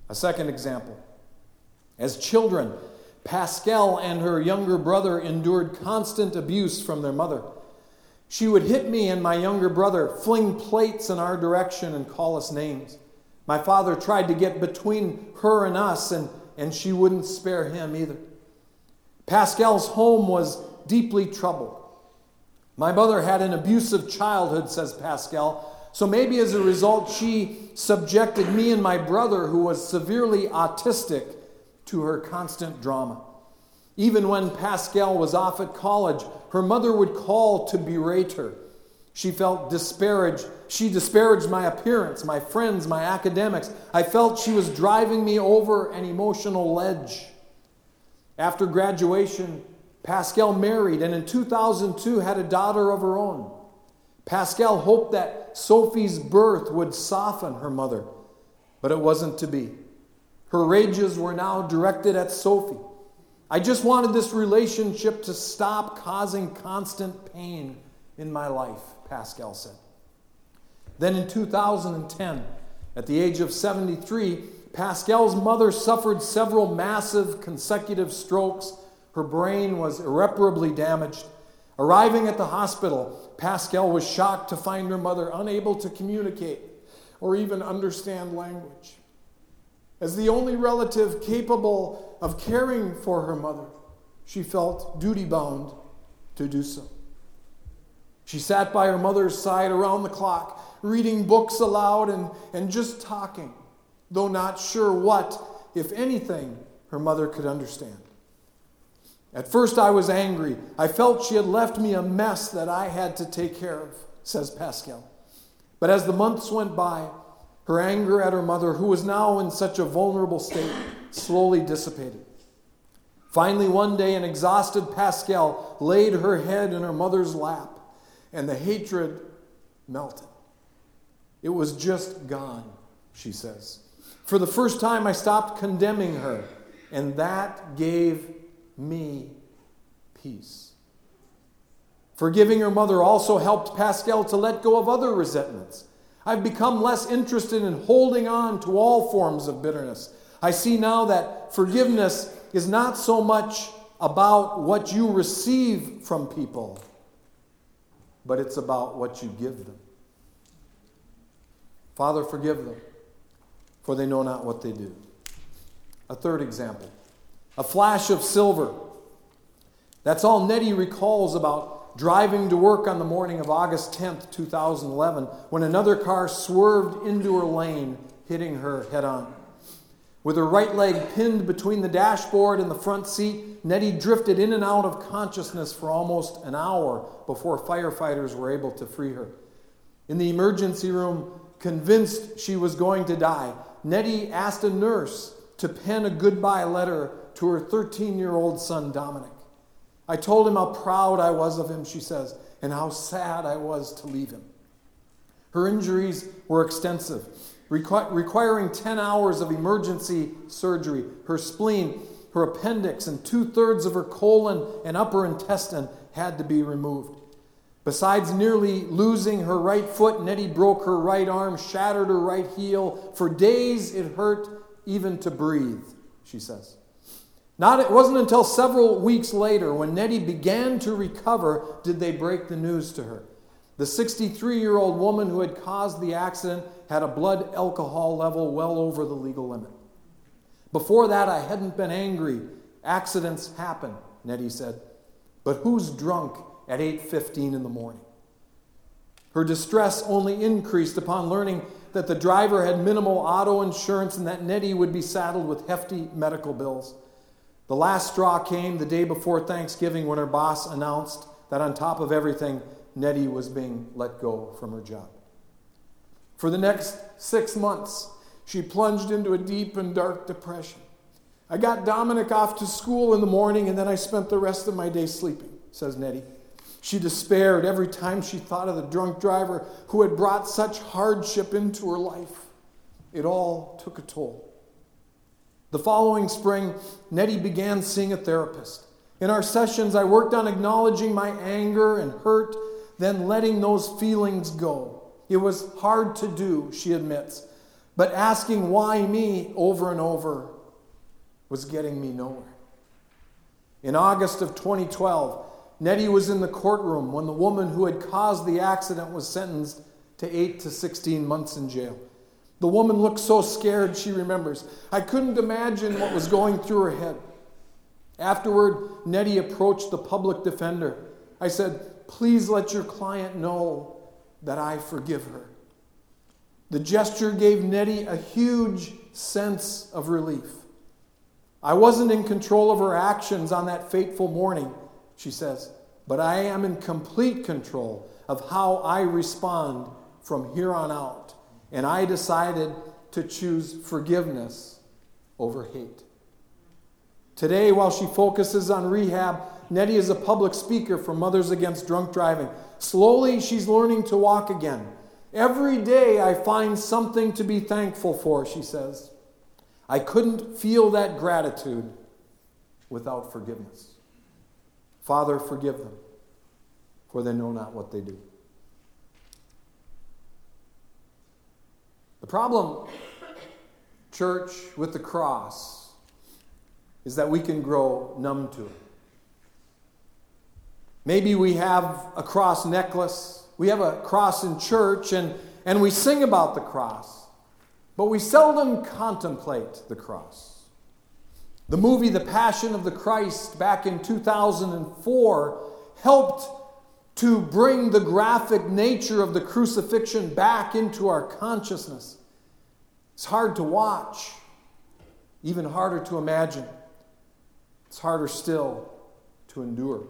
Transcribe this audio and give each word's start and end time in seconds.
A 0.09 0.15
second 0.15 0.49
example. 0.49 0.97
As 1.97 2.17
children, 2.17 2.73
Pascal 3.23 3.99
and 3.99 4.21
her 4.21 4.39
younger 4.39 4.77
brother 4.77 5.19
endured 5.19 5.79
constant 5.81 6.35
abuse 6.35 6.81
from 6.81 7.01
their 7.01 7.11
mother. 7.11 7.41
She 8.29 8.47
would 8.47 8.63
hit 8.63 8.89
me 8.89 9.09
and 9.09 9.21
my 9.21 9.35
younger 9.35 9.69
brother, 9.69 10.09
fling 10.23 10.59
plates 10.59 11.09
in 11.09 11.19
our 11.19 11.37
direction, 11.37 11.95
and 11.95 12.07
call 12.07 12.37
us 12.37 12.51
names. 12.51 12.97
My 13.47 13.59
father 13.59 13.95
tried 13.95 14.27
to 14.27 14.33
get 14.33 14.59
between 14.59 15.27
her 15.41 15.65
and 15.65 15.77
us, 15.77 16.11
and, 16.11 16.29
and 16.57 16.73
she 16.73 16.91
wouldn't 16.91 17.25
spare 17.25 17.69
him 17.69 17.95
either. 17.95 18.17
Pascal's 19.25 19.89
home 19.89 20.27
was 20.27 20.57
deeply 20.87 21.25
troubled. 21.25 21.81
My 22.77 22.91
mother 22.91 23.21
had 23.21 23.41
an 23.41 23.53
abusive 23.53 24.09
childhood, 24.09 24.69
says 24.69 24.93
Pascal, 24.93 25.71
so 25.93 26.05
maybe 26.05 26.39
as 26.39 26.53
a 26.53 26.61
result, 26.61 27.09
she 27.09 27.69
subjected 27.73 28.49
me 28.49 28.71
and 28.71 28.83
my 28.83 28.97
brother, 28.97 29.47
who 29.47 29.59
was 29.59 29.87
severely 29.87 30.47
autistic, 30.47 31.35
to 31.85 32.01
her 32.01 32.19
constant 32.19 32.81
drama. 32.81 33.21
Even 33.95 34.27
when 34.27 34.49
Pascal 34.49 35.17
was 35.17 35.33
off 35.33 35.59
at 35.59 35.73
college, 35.73 36.25
her 36.49 36.61
mother 36.61 36.91
would 36.91 37.13
call 37.13 37.65
to 37.67 37.77
berate 37.77 38.33
her. 38.33 38.55
She 39.15 39.31
felt 39.31 39.69
disparaged. 39.69 40.45
She 40.67 40.89
disparaged 40.89 41.49
my 41.49 41.67
appearance, 41.67 42.25
my 42.25 42.41
friends, 42.41 42.85
my 42.85 43.01
academics. 43.01 43.71
I 43.93 44.03
felt 44.03 44.37
she 44.37 44.51
was 44.51 44.69
driving 44.69 45.23
me 45.23 45.39
over 45.39 45.89
an 45.93 46.03
emotional 46.03 46.73
ledge. 46.73 47.25
After 48.37 48.65
graduation, 48.65 49.63
Pascal 50.03 50.53
married 50.53 51.01
and 51.01 51.15
in 51.15 51.25
2002 51.25 52.19
had 52.19 52.37
a 52.37 52.43
daughter 52.43 52.91
of 52.91 52.99
her 52.99 53.17
own. 53.17 53.57
Pascal 54.25 54.81
hoped 54.81 55.13
that 55.13 55.57
Sophie's 55.57 56.19
birth 56.19 56.69
would 56.69 56.93
soften 56.93 57.61
her 57.61 57.69
mother, 57.69 58.03
but 58.81 58.91
it 58.91 58.99
wasn't 58.99 59.37
to 59.37 59.47
be. 59.47 59.71
Her 60.49 60.65
rages 60.65 61.17
were 61.17 61.33
now 61.33 61.61
directed 61.61 62.17
at 62.17 62.31
Sophie. 62.31 62.83
I 63.49 63.61
just 63.61 63.85
wanted 63.85 64.11
this 64.11 64.33
relationship 64.33 65.23
to 65.23 65.33
stop 65.33 65.99
causing 65.99 66.53
constant 66.53 67.31
pain 67.31 67.77
in 68.17 68.29
my 68.31 68.47
life, 68.47 68.81
Pascal 69.09 69.53
said. 69.53 69.75
Then 70.99 71.15
in 71.15 71.27
2010, 71.27 72.45
at 72.95 73.05
the 73.05 73.19
age 73.19 73.39
of 73.39 73.51
73, 73.51 74.43
Pascal's 74.73 75.35
mother 75.35 75.71
suffered 75.71 76.21
several 76.21 76.73
massive 76.73 77.41
consecutive 77.41 78.11
strokes 78.11 78.73
her 79.15 79.23
brain 79.23 79.77
was 79.77 80.01
irreparably 80.01 80.71
damaged. 80.71 81.25
Arriving 81.79 82.27
at 82.27 82.37
the 82.37 82.47
hospital, 82.47 83.33
Pascal 83.37 83.89
was 83.89 84.07
shocked 84.07 84.49
to 84.49 84.57
find 84.57 84.89
her 84.89 84.97
mother 84.97 85.31
unable 85.33 85.75
to 85.75 85.89
communicate 85.89 86.59
or 87.21 87.35
even 87.35 87.61
understand 87.61 88.35
language. 88.35 88.95
As 90.01 90.17
the 90.17 90.27
only 90.27 90.57
relative 90.57 91.23
capable 91.23 92.17
of 92.21 92.39
caring 92.39 92.93
for 92.93 93.21
her 93.21 93.35
mother, 93.35 93.67
she 94.25 94.43
felt 94.43 94.99
duty 94.99 95.23
bound 95.23 95.71
to 96.35 96.47
do 96.47 96.61
so. 96.61 96.83
She 98.25 98.39
sat 98.39 98.73
by 98.73 98.87
her 98.87 98.97
mother's 98.97 99.37
side 99.37 99.71
around 99.71 100.03
the 100.03 100.09
clock, 100.09 100.79
reading 100.81 101.25
books 101.25 101.59
aloud 101.59 102.09
and, 102.09 102.29
and 102.53 102.69
just 102.69 103.01
talking, 103.01 103.53
though 104.11 104.27
not 104.27 104.59
sure 104.59 104.91
what, 104.91 105.39
if 105.75 105.91
anything, 105.93 106.57
her 106.89 106.99
mother 106.99 107.27
could 107.27 107.45
understand. 107.45 107.97
At 109.33 109.47
first, 109.47 109.77
I 109.77 109.89
was 109.91 110.09
angry. 110.09 110.55
I 110.79 110.87
felt 110.87 111.25
she 111.25 111.35
had 111.35 111.45
left 111.45 111.77
me 111.77 111.93
a 111.93 112.01
mess 112.01 112.49
that 112.49 112.69
I 112.69 112.87
had 112.87 113.17
to 113.17 113.29
take 113.29 113.59
care 113.59 113.79
of, 113.79 113.89
says 114.23 114.49
Pascal. 114.49 115.09
But 115.79 115.89
as 115.89 116.05
the 116.05 116.13
months 116.13 116.49
went 116.51 116.75
by, 116.75 117.09
her 117.65 117.81
anger 117.81 118.21
at 118.21 118.31
her 118.33 118.41
mother, 118.41 118.73
who 118.73 118.87
was 118.87 119.03
now 119.03 119.39
in 119.39 119.51
such 119.51 119.77
a 119.77 119.85
vulnerable 119.85 120.39
state, 120.39 120.71
slowly 121.11 121.61
dissipated. 121.61 122.25
Finally, 123.31 123.67
one 123.67 123.97
day, 123.97 124.15
an 124.15 124.23
exhausted 124.23 124.87
Pascal 124.95 125.75
laid 125.81 126.13
her 126.13 126.41
head 126.43 126.71
in 126.71 126.83
her 126.83 126.93
mother's 126.93 127.35
lap, 127.35 127.74
and 128.35 128.47
the 128.47 128.55
hatred 128.55 129.21
melted. 129.87 130.27
It 131.41 131.49
was 131.49 131.75
just 131.75 132.27
gone, 132.27 132.69
she 133.13 133.31
says. 133.31 133.79
For 134.25 134.37
the 134.37 134.47
first 134.47 134.79
time, 134.79 135.07
I 135.07 135.13
stopped 135.13 135.59
condemning 135.59 136.15
her, 136.15 136.43
and 136.91 137.15
that 137.15 137.77
gave 137.77 138.27
me 138.77 139.31
peace. 140.21 140.73
Forgiving 142.15 142.59
her 142.59 142.71
mother 142.71 143.01
also 143.01 143.37
helped 143.37 143.77
Pascal 143.77 144.23
to 144.25 144.37
let 144.37 144.61
go 144.61 144.77
of 144.77 144.89
other 144.89 145.13
resentments. 145.13 145.85
I've 146.25 146.43
become 146.43 146.81
less 146.81 147.09
interested 147.09 147.61
in 147.61 147.83
holding 147.83 148.27
on 148.27 148.59
to 148.61 148.77
all 148.77 149.11
forms 149.11 149.47
of 149.47 149.61
bitterness. 149.61 150.13
I 150.41 150.51
see 150.51 150.77
now 150.77 151.05
that 151.05 151.53
forgiveness 151.53 152.35
is 152.53 152.67
not 152.67 152.97
so 152.97 153.23
much 153.23 153.69
about 154.01 154.61
what 154.61 154.91
you 154.91 155.11
receive 155.11 156.01
from 156.03 156.27
people, 156.27 156.79
but 158.25 158.39
it's 158.39 158.57
about 158.57 158.97
what 158.97 159.21
you 159.21 159.29
give 159.39 159.65
them. 159.65 159.77
Father, 161.95 162.23
forgive 162.23 162.65
them, 162.65 162.75
for 163.83 163.95
they 163.95 164.05
know 164.05 164.23
not 164.23 164.43
what 164.43 164.61
they 164.61 164.71
do. 164.71 164.95
A 166.09 166.15
third 166.15 166.41
example 166.41 166.91
a 167.57 167.63
flash 167.63 168.09
of 168.09 168.21
silver. 168.21 168.73
That's 170.03 170.23
all 170.23 170.45
Nettie 170.45 170.73
recalls 170.73 171.35
about 171.35 171.97
driving 171.97 172.49
to 172.49 172.57
work 172.57 172.87
on 172.87 172.99
the 172.99 173.05
morning 173.05 173.39
of 173.39 173.49
August 173.49 173.93
10th, 173.93 174.31
2011, 174.31 175.23
when 175.49 175.63
another 175.63 175.95
car 175.95 176.27
swerved 176.27 177.07
into 177.07 177.37
her 177.37 177.45
lane, 177.45 177.97
hitting 178.27 178.57
her 178.59 178.85
head 178.91 179.03
on. 179.03 179.33
With 180.25 180.37
her 180.37 180.47
right 180.47 180.73
leg 180.73 181.13
pinned 181.13 181.45
between 181.45 181.81
the 181.81 181.87
dashboard 181.87 182.59
and 182.59 182.69
the 182.69 182.73
front 182.73 183.05
seat, 183.05 183.63
Nettie 183.63 183.91
drifted 183.91 184.39
in 184.39 184.53
and 184.53 184.63
out 184.63 184.83
of 184.83 185.07
consciousness 185.07 185.71
for 185.71 185.91
almost 185.91 186.43
an 186.43 186.55
hour 186.55 187.07
before 187.27 187.59
firefighters 187.59 188.33
were 188.33 188.49
able 188.51 188.71
to 188.71 188.87
free 188.87 189.13
her. 189.13 189.27
In 190.07 190.17
the 190.17 190.31
emergency 190.31 190.89
room, 190.89 191.39
convinced 191.59 192.39
she 192.39 192.55
was 192.55 192.73
going 192.73 193.05
to 193.05 193.15
die, 193.15 193.53
Nettie 193.83 194.31
asked 194.31 194.63
a 194.63 194.69
nurse 194.71 195.35
to 195.57 195.69
pen 195.69 196.07
a 196.07 196.09
goodbye 196.09 196.63
letter 196.63 197.11
to 197.35 197.47
her 197.49 197.59
13 197.59 198.17
year 198.17 198.33
old 198.33 198.59
son, 198.59 198.91
Dominic. 198.91 199.29
I 200.09 200.15
told 200.15 200.47
him 200.47 200.55
how 200.55 200.73
proud 200.73 201.19
I 201.19 201.29
was 201.29 201.59
of 201.59 201.69
him, 201.69 201.85
she 201.85 201.99
says, 201.99 202.33
and 202.63 202.73
how 202.73 202.89
sad 202.89 203.45
I 203.45 203.57
was 203.57 203.93
to 204.01 204.07
leave 204.07 204.31
him. 204.31 204.43
Her 205.51 205.67
injuries 205.67 206.27
were 206.47 206.65
extensive, 206.65 207.27
requ- 207.69 208.11
requiring 208.11 208.71
10 208.71 208.99
hours 208.99 209.41
of 209.41 209.51
emergency 209.51 210.31
surgery. 210.47 211.05
Her 211.27 211.37
spleen, 211.37 212.01
her 212.33 212.43
appendix, 212.43 213.07
and 213.07 213.23
two 213.25 213.45
thirds 213.45 213.85
of 213.85 213.93
her 213.93 214.03
colon 214.03 214.81
and 214.85 214.95
upper 214.95 215.25
intestine 215.25 215.89
had 216.13 216.37
to 216.37 216.43
be 216.43 216.61
removed. 216.61 217.19
Besides 217.83 218.33
nearly 218.33 218.81
losing 218.81 219.41
her 219.41 219.59
right 219.59 219.87
foot, 219.87 220.23
Nettie 220.23 220.47
broke 220.47 220.85
her 220.85 220.99
right 220.99 221.29
arm, 221.29 221.55
shattered 221.55 222.07
her 222.07 222.19
right 222.19 222.47
heel. 222.57 223.13
For 223.15 223.29
days 223.29 223.93
it 223.93 224.15
hurt 224.15 224.65
even 224.85 225.19
to 225.19 225.29
breathe, 225.29 225.83
she 226.23 226.39
says. 226.39 226.77
Not, 227.57 227.79
it 227.79 227.91
wasn't 227.91 228.17
until 228.17 228.43
several 228.43 228.99
weeks 228.99 229.33
later, 229.33 229.73
when 229.73 229.93
Nettie 229.93 230.19
began 230.19 230.77
to 230.79 230.93
recover, 230.93 231.77
did 231.83 231.99
they 231.99 232.11
break 232.11 232.47
the 232.47 232.57
news 232.57 232.91
to 232.93 233.03
her. 233.03 233.23
The 233.77 233.85
63 233.85 234.59
year 234.59 234.77
old 234.77 234.97
woman 234.97 235.29
who 235.29 235.41
had 235.41 235.61
caused 235.61 236.01
the 236.01 236.13
accident 236.13 236.65
had 236.89 237.03
a 237.03 237.07
blood 237.07 237.53
alcohol 237.55 238.17
level 238.17 238.53
well 238.53 238.77
over 238.77 239.05
the 239.05 239.13
legal 239.13 239.49
limit. 239.49 239.69
Before 240.71 241.07
that, 241.07 241.29
I 241.29 241.39
hadn't 241.39 241.77
been 241.77 241.91
angry. 241.91 242.41
Accidents 242.83 243.55
happen, 243.57 243.95
Nettie 244.23 244.49
said. 244.49 244.81
But 245.43 245.57
who's 245.57 245.89
drunk 245.89 246.37
at 246.67 246.81
8:15 246.81 247.53
in 247.53 247.63
the 247.63 247.69
morning? 247.69 248.01
Her 249.33 249.43
distress 249.43 250.01
only 250.03 250.41
increased 250.43 250.97
upon 250.97 251.29
learning 251.29 251.61
that 251.93 252.07
the 252.07 252.15
driver 252.15 252.65
had 252.65 252.83
minimal 252.83 253.17
auto 253.17 253.61
insurance 253.61 254.17
and 254.17 254.27
that 254.27 254.43
Nettie 254.43 254.73
would 254.73 254.93
be 254.93 255.01
saddled 255.01 255.47
with 255.47 255.67
hefty 255.67 256.09
medical 256.13 256.53
bills. 256.53 256.93
The 257.67 257.75
last 257.75 258.11
straw 258.11 258.39
came 258.39 258.77
the 258.77 258.85
day 258.85 259.03
before 259.03 259.45
Thanksgiving 259.45 260.07
when 260.07 260.17
her 260.17 260.25
boss 260.25 260.67
announced 260.67 261.27
that 261.49 261.61
on 261.61 261.73
top 261.73 261.99
of 261.99 262.11
everything, 262.11 262.61
Nettie 262.95 263.27
was 263.27 263.49
being 263.49 263.89
let 263.95 264.21
go 264.21 264.55
from 264.59 264.71
her 264.71 264.81
job. 264.81 265.09
For 266.37 266.49
the 266.49 266.57
next 266.57 266.97
six 267.17 267.55
months, 267.55 268.09
she 268.45 268.61
plunged 268.61 269.11
into 269.11 269.33
a 269.33 269.37
deep 269.37 269.77
and 269.77 269.95
dark 269.95 270.27
depression. 270.27 270.79
I 271.49 271.57
got 271.57 271.85
Dominic 271.85 272.31
off 272.31 272.57
to 272.59 272.65
school 272.65 273.13
in 273.13 273.21
the 273.21 273.27
morning 273.27 273.69
and 273.69 273.77
then 273.77 273.87
I 273.87 273.95
spent 273.95 274.29
the 274.29 274.37
rest 274.37 274.67
of 274.67 274.75
my 274.75 274.89
day 274.89 275.05
sleeping, 275.05 275.49
says 275.71 275.95
Nettie. 275.97 276.23
She 276.81 276.99
despaired 276.99 277.65
every 277.65 277.87
time 277.87 278.21
she 278.21 278.37
thought 278.37 278.69
of 278.69 278.75
the 278.75 278.83
drunk 278.83 279.19
driver 279.19 279.65
who 279.87 280.01
had 280.01 280.15
brought 280.15 280.47
such 280.47 280.79
hardship 280.79 281.53
into 281.53 281.89
her 281.89 281.97
life. 281.97 282.45
It 283.13 283.25
all 283.25 283.81
took 283.83 283.97
a 283.97 284.03
toll. 284.03 284.53
The 285.71 285.79
following 285.79 286.29
spring, 286.29 286.73
Nettie 287.11 287.39
began 287.39 287.81
seeing 287.81 288.13
a 288.13 288.17
therapist. 288.17 288.85
In 289.19 289.29
our 289.29 289.41
sessions, 289.41 289.95
I 289.95 290.03
worked 290.03 290.33
on 290.33 290.47
acknowledging 290.47 291.13
my 291.13 291.29
anger 291.41 291.99
and 291.99 292.11
hurt, 292.21 292.55
then 292.99 293.27
letting 293.27 293.61
those 293.61 293.89
feelings 293.99 294.51
go. 294.51 294.94
It 295.29 295.37
was 295.37 295.73
hard 295.79 296.15
to 296.17 296.27
do, 296.27 296.71
she 296.73 296.93
admits, 296.93 297.45
but 297.95 298.13
asking 298.13 298.69
why 298.69 299.01
me 299.01 299.51
over 299.55 299.91
and 299.91 299.99
over 299.99 300.49
was 301.49 301.65
getting 301.65 302.01
me 302.01 302.09
nowhere. 302.09 302.53
In 303.81 303.95
August 303.95 304.41
of 304.41 304.55
2012, 304.55 305.45
Nettie 305.79 306.07
was 306.07 306.29
in 306.29 306.41
the 306.41 306.47
courtroom 306.47 307.11
when 307.11 307.25
the 307.25 307.33
woman 307.33 307.69
who 307.69 307.85
had 307.85 307.99
caused 307.99 308.45
the 308.45 308.59
accident 308.59 309.11
was 309.11 309.27
sentenced 309.27 309.81
to 310.17 310.35
8 310.35 310.59
to 310.61 310.69
16 310.69 311.25
months 311.25 311.57
in 311.57 311.69
jail. 311.69 311.97
The 312.59 312.67
woman 312.67 312.97
looked 312.97 313.19
so 313.19 313.41
scared, 313.41 313.97
she 313.97 314.11
remembers. 314.11 314.63
I 314.91 315.01
couldn't 315.01 315.37
imagine 315.37 315.99
what 315.99 316.13
was 316.13 316.27
going 316.27 316.59
through 316.59 316.83
her 316.83 316.97
head. 316.97 317.17
Afterward, 318.17 319.05
Nettie 319.05 319.37
approached 319.37 319.91
the 319.91 319.97
public 319.97 320.43
defender. 320.43 320.97
I 321.41 321.49
said, 321.49 322.07
Please 322.07 322.47
let 322.49 322.71
your 322.71 322.83
client 322.83 323.35
know 323.35 323.94
that 324.45 324.57
I 324.57 324.77
forgive 324.77 325.23
her. 325.25 325.49
The 326.69 326.79
gesture 326.79 327.31
gave 327.31 327.63
Nettie 327.63 328.03
a 328.03 328.15
huge 328.15 328.93
sense 329.13 329.89
of 329.93 330.09
relief. 330.09 330.49
I 331.61 331.73
wasn't 331.73 332.11
in 332.11 332.23
control 332.23 332.71
of 332.71 332.79
her 332.79 332.95
actions 332.95 333.51
on 333.51 333.65
that 333.67 333.91
fateful 333.91 334.27
morning, 334.27 334.73
she 335.15 335.31
says, 335.31 335.71
but 336.07 336.19
I 336.19 336.39
am 336.39 336.63
in 336.63 336.77
complete 336.77 337.43
control 337.43 338.09
of 338.27 338.49
how 338.49 338.77
I 338.77 339.01
respond 339.01 339.89
from 340.21 340.53
here 340.53 340.73
on 340.73 340.91
out 340.91 341.33
and 341.71 341.85
I 341.85 342.05
decided 342.05 342.73
to 343.11 343.23
choose 343.23 343.73
forgiveness 343.85 344.79
over 345.39 345.65
hate. 345.65 346.03
Today, 347.35 347.71
while 347.71 347.91
she 347.91 348.05
focuses 348.05 348.69
on 348.69 348.85
rehab, 348.85 349.41
Nettie 349.69 349.95
is 349.95 350.09
a 350.09 350.15
public 350.15 350.53
speaker 350.53 350.97
for 350.97 351.13
Mothers 351.13 351.51
Against 351.51 351.87
Drunk 351.87 352.13
Driving. 352.13 352.49
Slowly, 352.79 353.39
she's 353.39 353.67
learning 353.67 354.03
to 354.05 354.17
walk 354.17 354.49
again. 354.49 354.87
Every 355.33 355.77
day, 355.77 356.21
I 356.21 356.33
find 356.33 356.77
something 356.77 357.33
to 357.33 357.43
be 357.43 357.59
thankful 357.59 358.13
for, 358.13 358.45
she 358.45 358.61
says. 358.61 359.11
I 359.89 359.99
couldn't 359.99 360.57
feel 360.57 360.91
that 360.91 361.17
gratitude 361.17 361.91
without 362.89 363.31
forgiveness. 363.31 363.91
Father, 365.01 365.39
forgive 365.39 365.77
them, 365.77 365.93
for 367.11 367.21
they 367.21 367.33
know 367.33 367.51
not 367.51 367.73
what 367.73 367.91
they 367.91 368.01
do. 368.01 368.17
The 372.21 372.27
problem, 372.27 372.89
church, 374.11 374.51
with 374.77 374.93
the 374.93 374.99
cross 374.99 375.91
is 377.03 377.15
that 377.17 377.29
we 377.29 377.39
can 377.39 377.61
grow 377.61 378.15
numb 378.17 378.49
to 378.53 378.65
it. 378.65 378.84
Maybe 381.05 381.35
we 381.35 381.53
have 381.53 382.07
a 382.17 382.23
cross 382.23 382.65
necklace, 382.65 383.47
we 383.57 383.67
have 383.67 383.79
a 383.79 384.01
cross 384.01 384.43
in 384.43 384.59
church, 384.59 385.13
and, 385.13 385.35
and 385.65 385.79
we 385.79 385.91
sing 385.91 386.23
about 386.23 386.55
the 386.55 386.61
cross, 386.61 387.27
but 387.95 388.05
we 388.05 388.17
seldom 388.17 388.83
contemplate 388.83 389.83
the 389.87 389.95
cross. 389.95 390.63
The 391.69 391.77
movie 391.77 392.09
The 392.09 392.19
Passion 392.19 392.73
of 392.73 392.83
the 392.83 392.91
Christ 392.91 393.57
back 393.57 393.85
in 393.85 394.01
2004 394.01 395.71
helped 396.01 396.47
to 397.15 397.39
bring 397.39 397.91
the 397.91 397.99
graphic 397.99 398.67
nature 398.67 399.21
of 399.21 399.33
the 399.33 399.41
crucifixion 399.41 400.33
back 400.33 400.75
into 400.75 401.07
our 401.07 401.25
consciousness. 401.25 402.17
It's 403.13 403.25
hard 403.25 403.55
to 403.55 403.63
watch, 403.63 404.31
even 405.41 405.65
harder 405.65 406.03
to 406.05 406.17
imagine. 406.17 406.65
It's 407.85 407.99
harder 407.99 408.27
still 408.27 408.91
to 409.49 409.63
endure. 409.63 410.05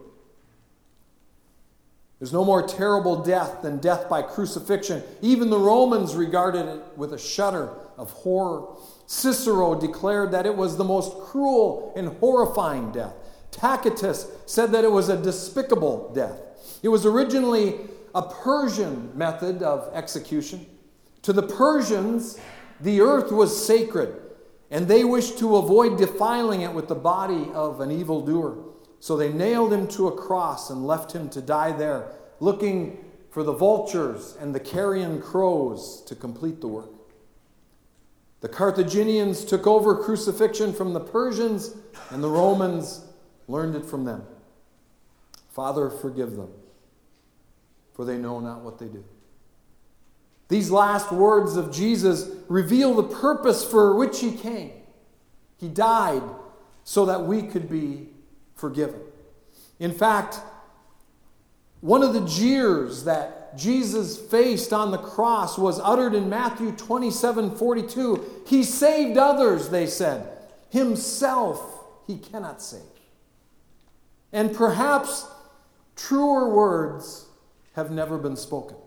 There's 2.26 2.34
no 2.34 2.44
more 2.44 2.66
terrible 2.66 3.18
death 3.22 3.62
than 3.62 3.78
death 3.78 4.10
by 4.10 4.24
crucifixion. 4.24 5.04
Even 5.22 5.52
the 5.52 5.60
Romans 5.60 6.16
regarded 6.16 6.66
it 6.68 6.82
with 6.98 7.14
a 7.14 7.20
shudder 7.20 7.70
of 8.00 8.10
horror. 8.10 8.66
Cicero 9.06 9.80
declared 9.80 10.32
that 10.32 10.48
it 10.48 10.58
was 10.58 10.76
the 10.76 10.84
most 10.84 11.16
cruel 11.20 11.94
and 11.96 12.08
horrifying 12.18 12.92
death. 12.92 13.14
Tacitus 13.52 14.26
said 14.48 14.72
that 14.72 14.84
it 14.84 14.92
was 14.92 15.08
a 15.08 15.22
despicable 15.22 16.12
death. 16.16 16.40
It 16.82 16.88
was 16.88 17.06
originally 17.06 17.76
a 18.16 18.24
Persian 18.24 19.16
method 19.16 19.62
of 19.62 19.92
execution. 19.94 20.66
To 21.22 21.32
the 21.32 21.44
Persians, 21.44 22.40
the 22.82 23.02
earth 23.02 23.32
was 23.32 23.68
sacred, 23.68 24.20
and 24.72 24.88
they 24.88 25.04
wished 25.04 25.38
to 25.38 25.58
avoid 25.58 26.00
defiling 26.00 26.62
it 26.62 26.74
with 26.74 26.88
the 26.88 26.96
body 26.96 27.52
of 27.54 27.82
an 27.82 27.92
evildoer. 27.92 28.75
So 29.00 29.16
they 29.16 29.32
nailed 29.32 29.72
him 29.72 29.88
to 29.90 30.08
a 30.08 30.12
cross 30.16 30.70
and 30.70 30.88
left 30.88 31.12
him 31.12 31.30
to 31.30 31.42
die 31.42 31.72
there, 31.72 32.12
looking 32.40 33.06
for 33.30 33.44
the 33.44 33.54
vultures 33.54 34.36
and 34.40 34.56
the 34.56 34.60
carrion 34.60 35.22
crows 35.22 36.02
to 36.08 36.16
complete 36.16 36.62
the 36.62 36.68
work. 36.68 36.90
The 38.42 38.50
Carthaginians 38.50 39.44
took 39.44 39.66
over 39.66 39.96
crucifixion 39.96 40.72
from 40.74 40.94
the 40.94 41.00
Persians, 41.00 41.76
and 42.12 42.24
the 42.24 42.30
Romans 42.30 43.04
learned 43.48 43.76
it 43.76 43.86
from 43.86 44.06
them. 44.06 44.24
Father, 45.50 45.90
forgive 45.90 46.36
them, 46.36 46.50
for 47.94 48.06
they 48.06 48.18
know 48.18 48.40
not 48.40 48.62
what 48.62 48.78
they 48.78 48.88
do. 48.88 49.04
These 50.48 50.70
last 50.70 51.12
words 51.12 51.56
of 51.56 51.74
Jesus 51.74 52.30
reveal 52.48 52.94
the 52.94 53.04
purpose 53.04 53.66
for 53.66 53.96
which 53.96 54.20
he 54.20 54.32
came. 54.32 54.72
He 55.58 55.68
died 55.68 56.24
so 56.84 57.06
that 57.06 57.24
we 57.24 57.42
could 57.42 57.68
be 57.68 58.10
forgiven. 58.56 59.02
In 59.80 59.92
fact, 59.92 60.40
one 61.82 62.02
of 62.02 62.14
the 62.14 62.26
jeers 62.26 63.04
that 63.04 63.58
Jesus 63.58 64.18
faced 64.18 64.74
on 64.74 64.92
the 64.92 64.98
cross 64.98 65.58
was 65.58 65.80
uttered 65.80 66.14
in 66.14 66.30
Matthew 66.30 66.72
27 66.72 67.56
42. 67.56 68.44
He 68.48 68.64
saved 68.64 69.18
others, 69.18 69.70
they 69.70 69.88
said. 69.88 70.28
Himself 70.70 71.84
he 72.08 72.18
cannot 72.18 72.62
save. 72.62 72.82
And 74.34 74.54
perhaps 74.54 75.28
truer 75.96 76.50
words 76.50 77.28
have 77.74 77.92
never 77.92 78.18
been 78.18 78.36
spoken. 78.36 78.78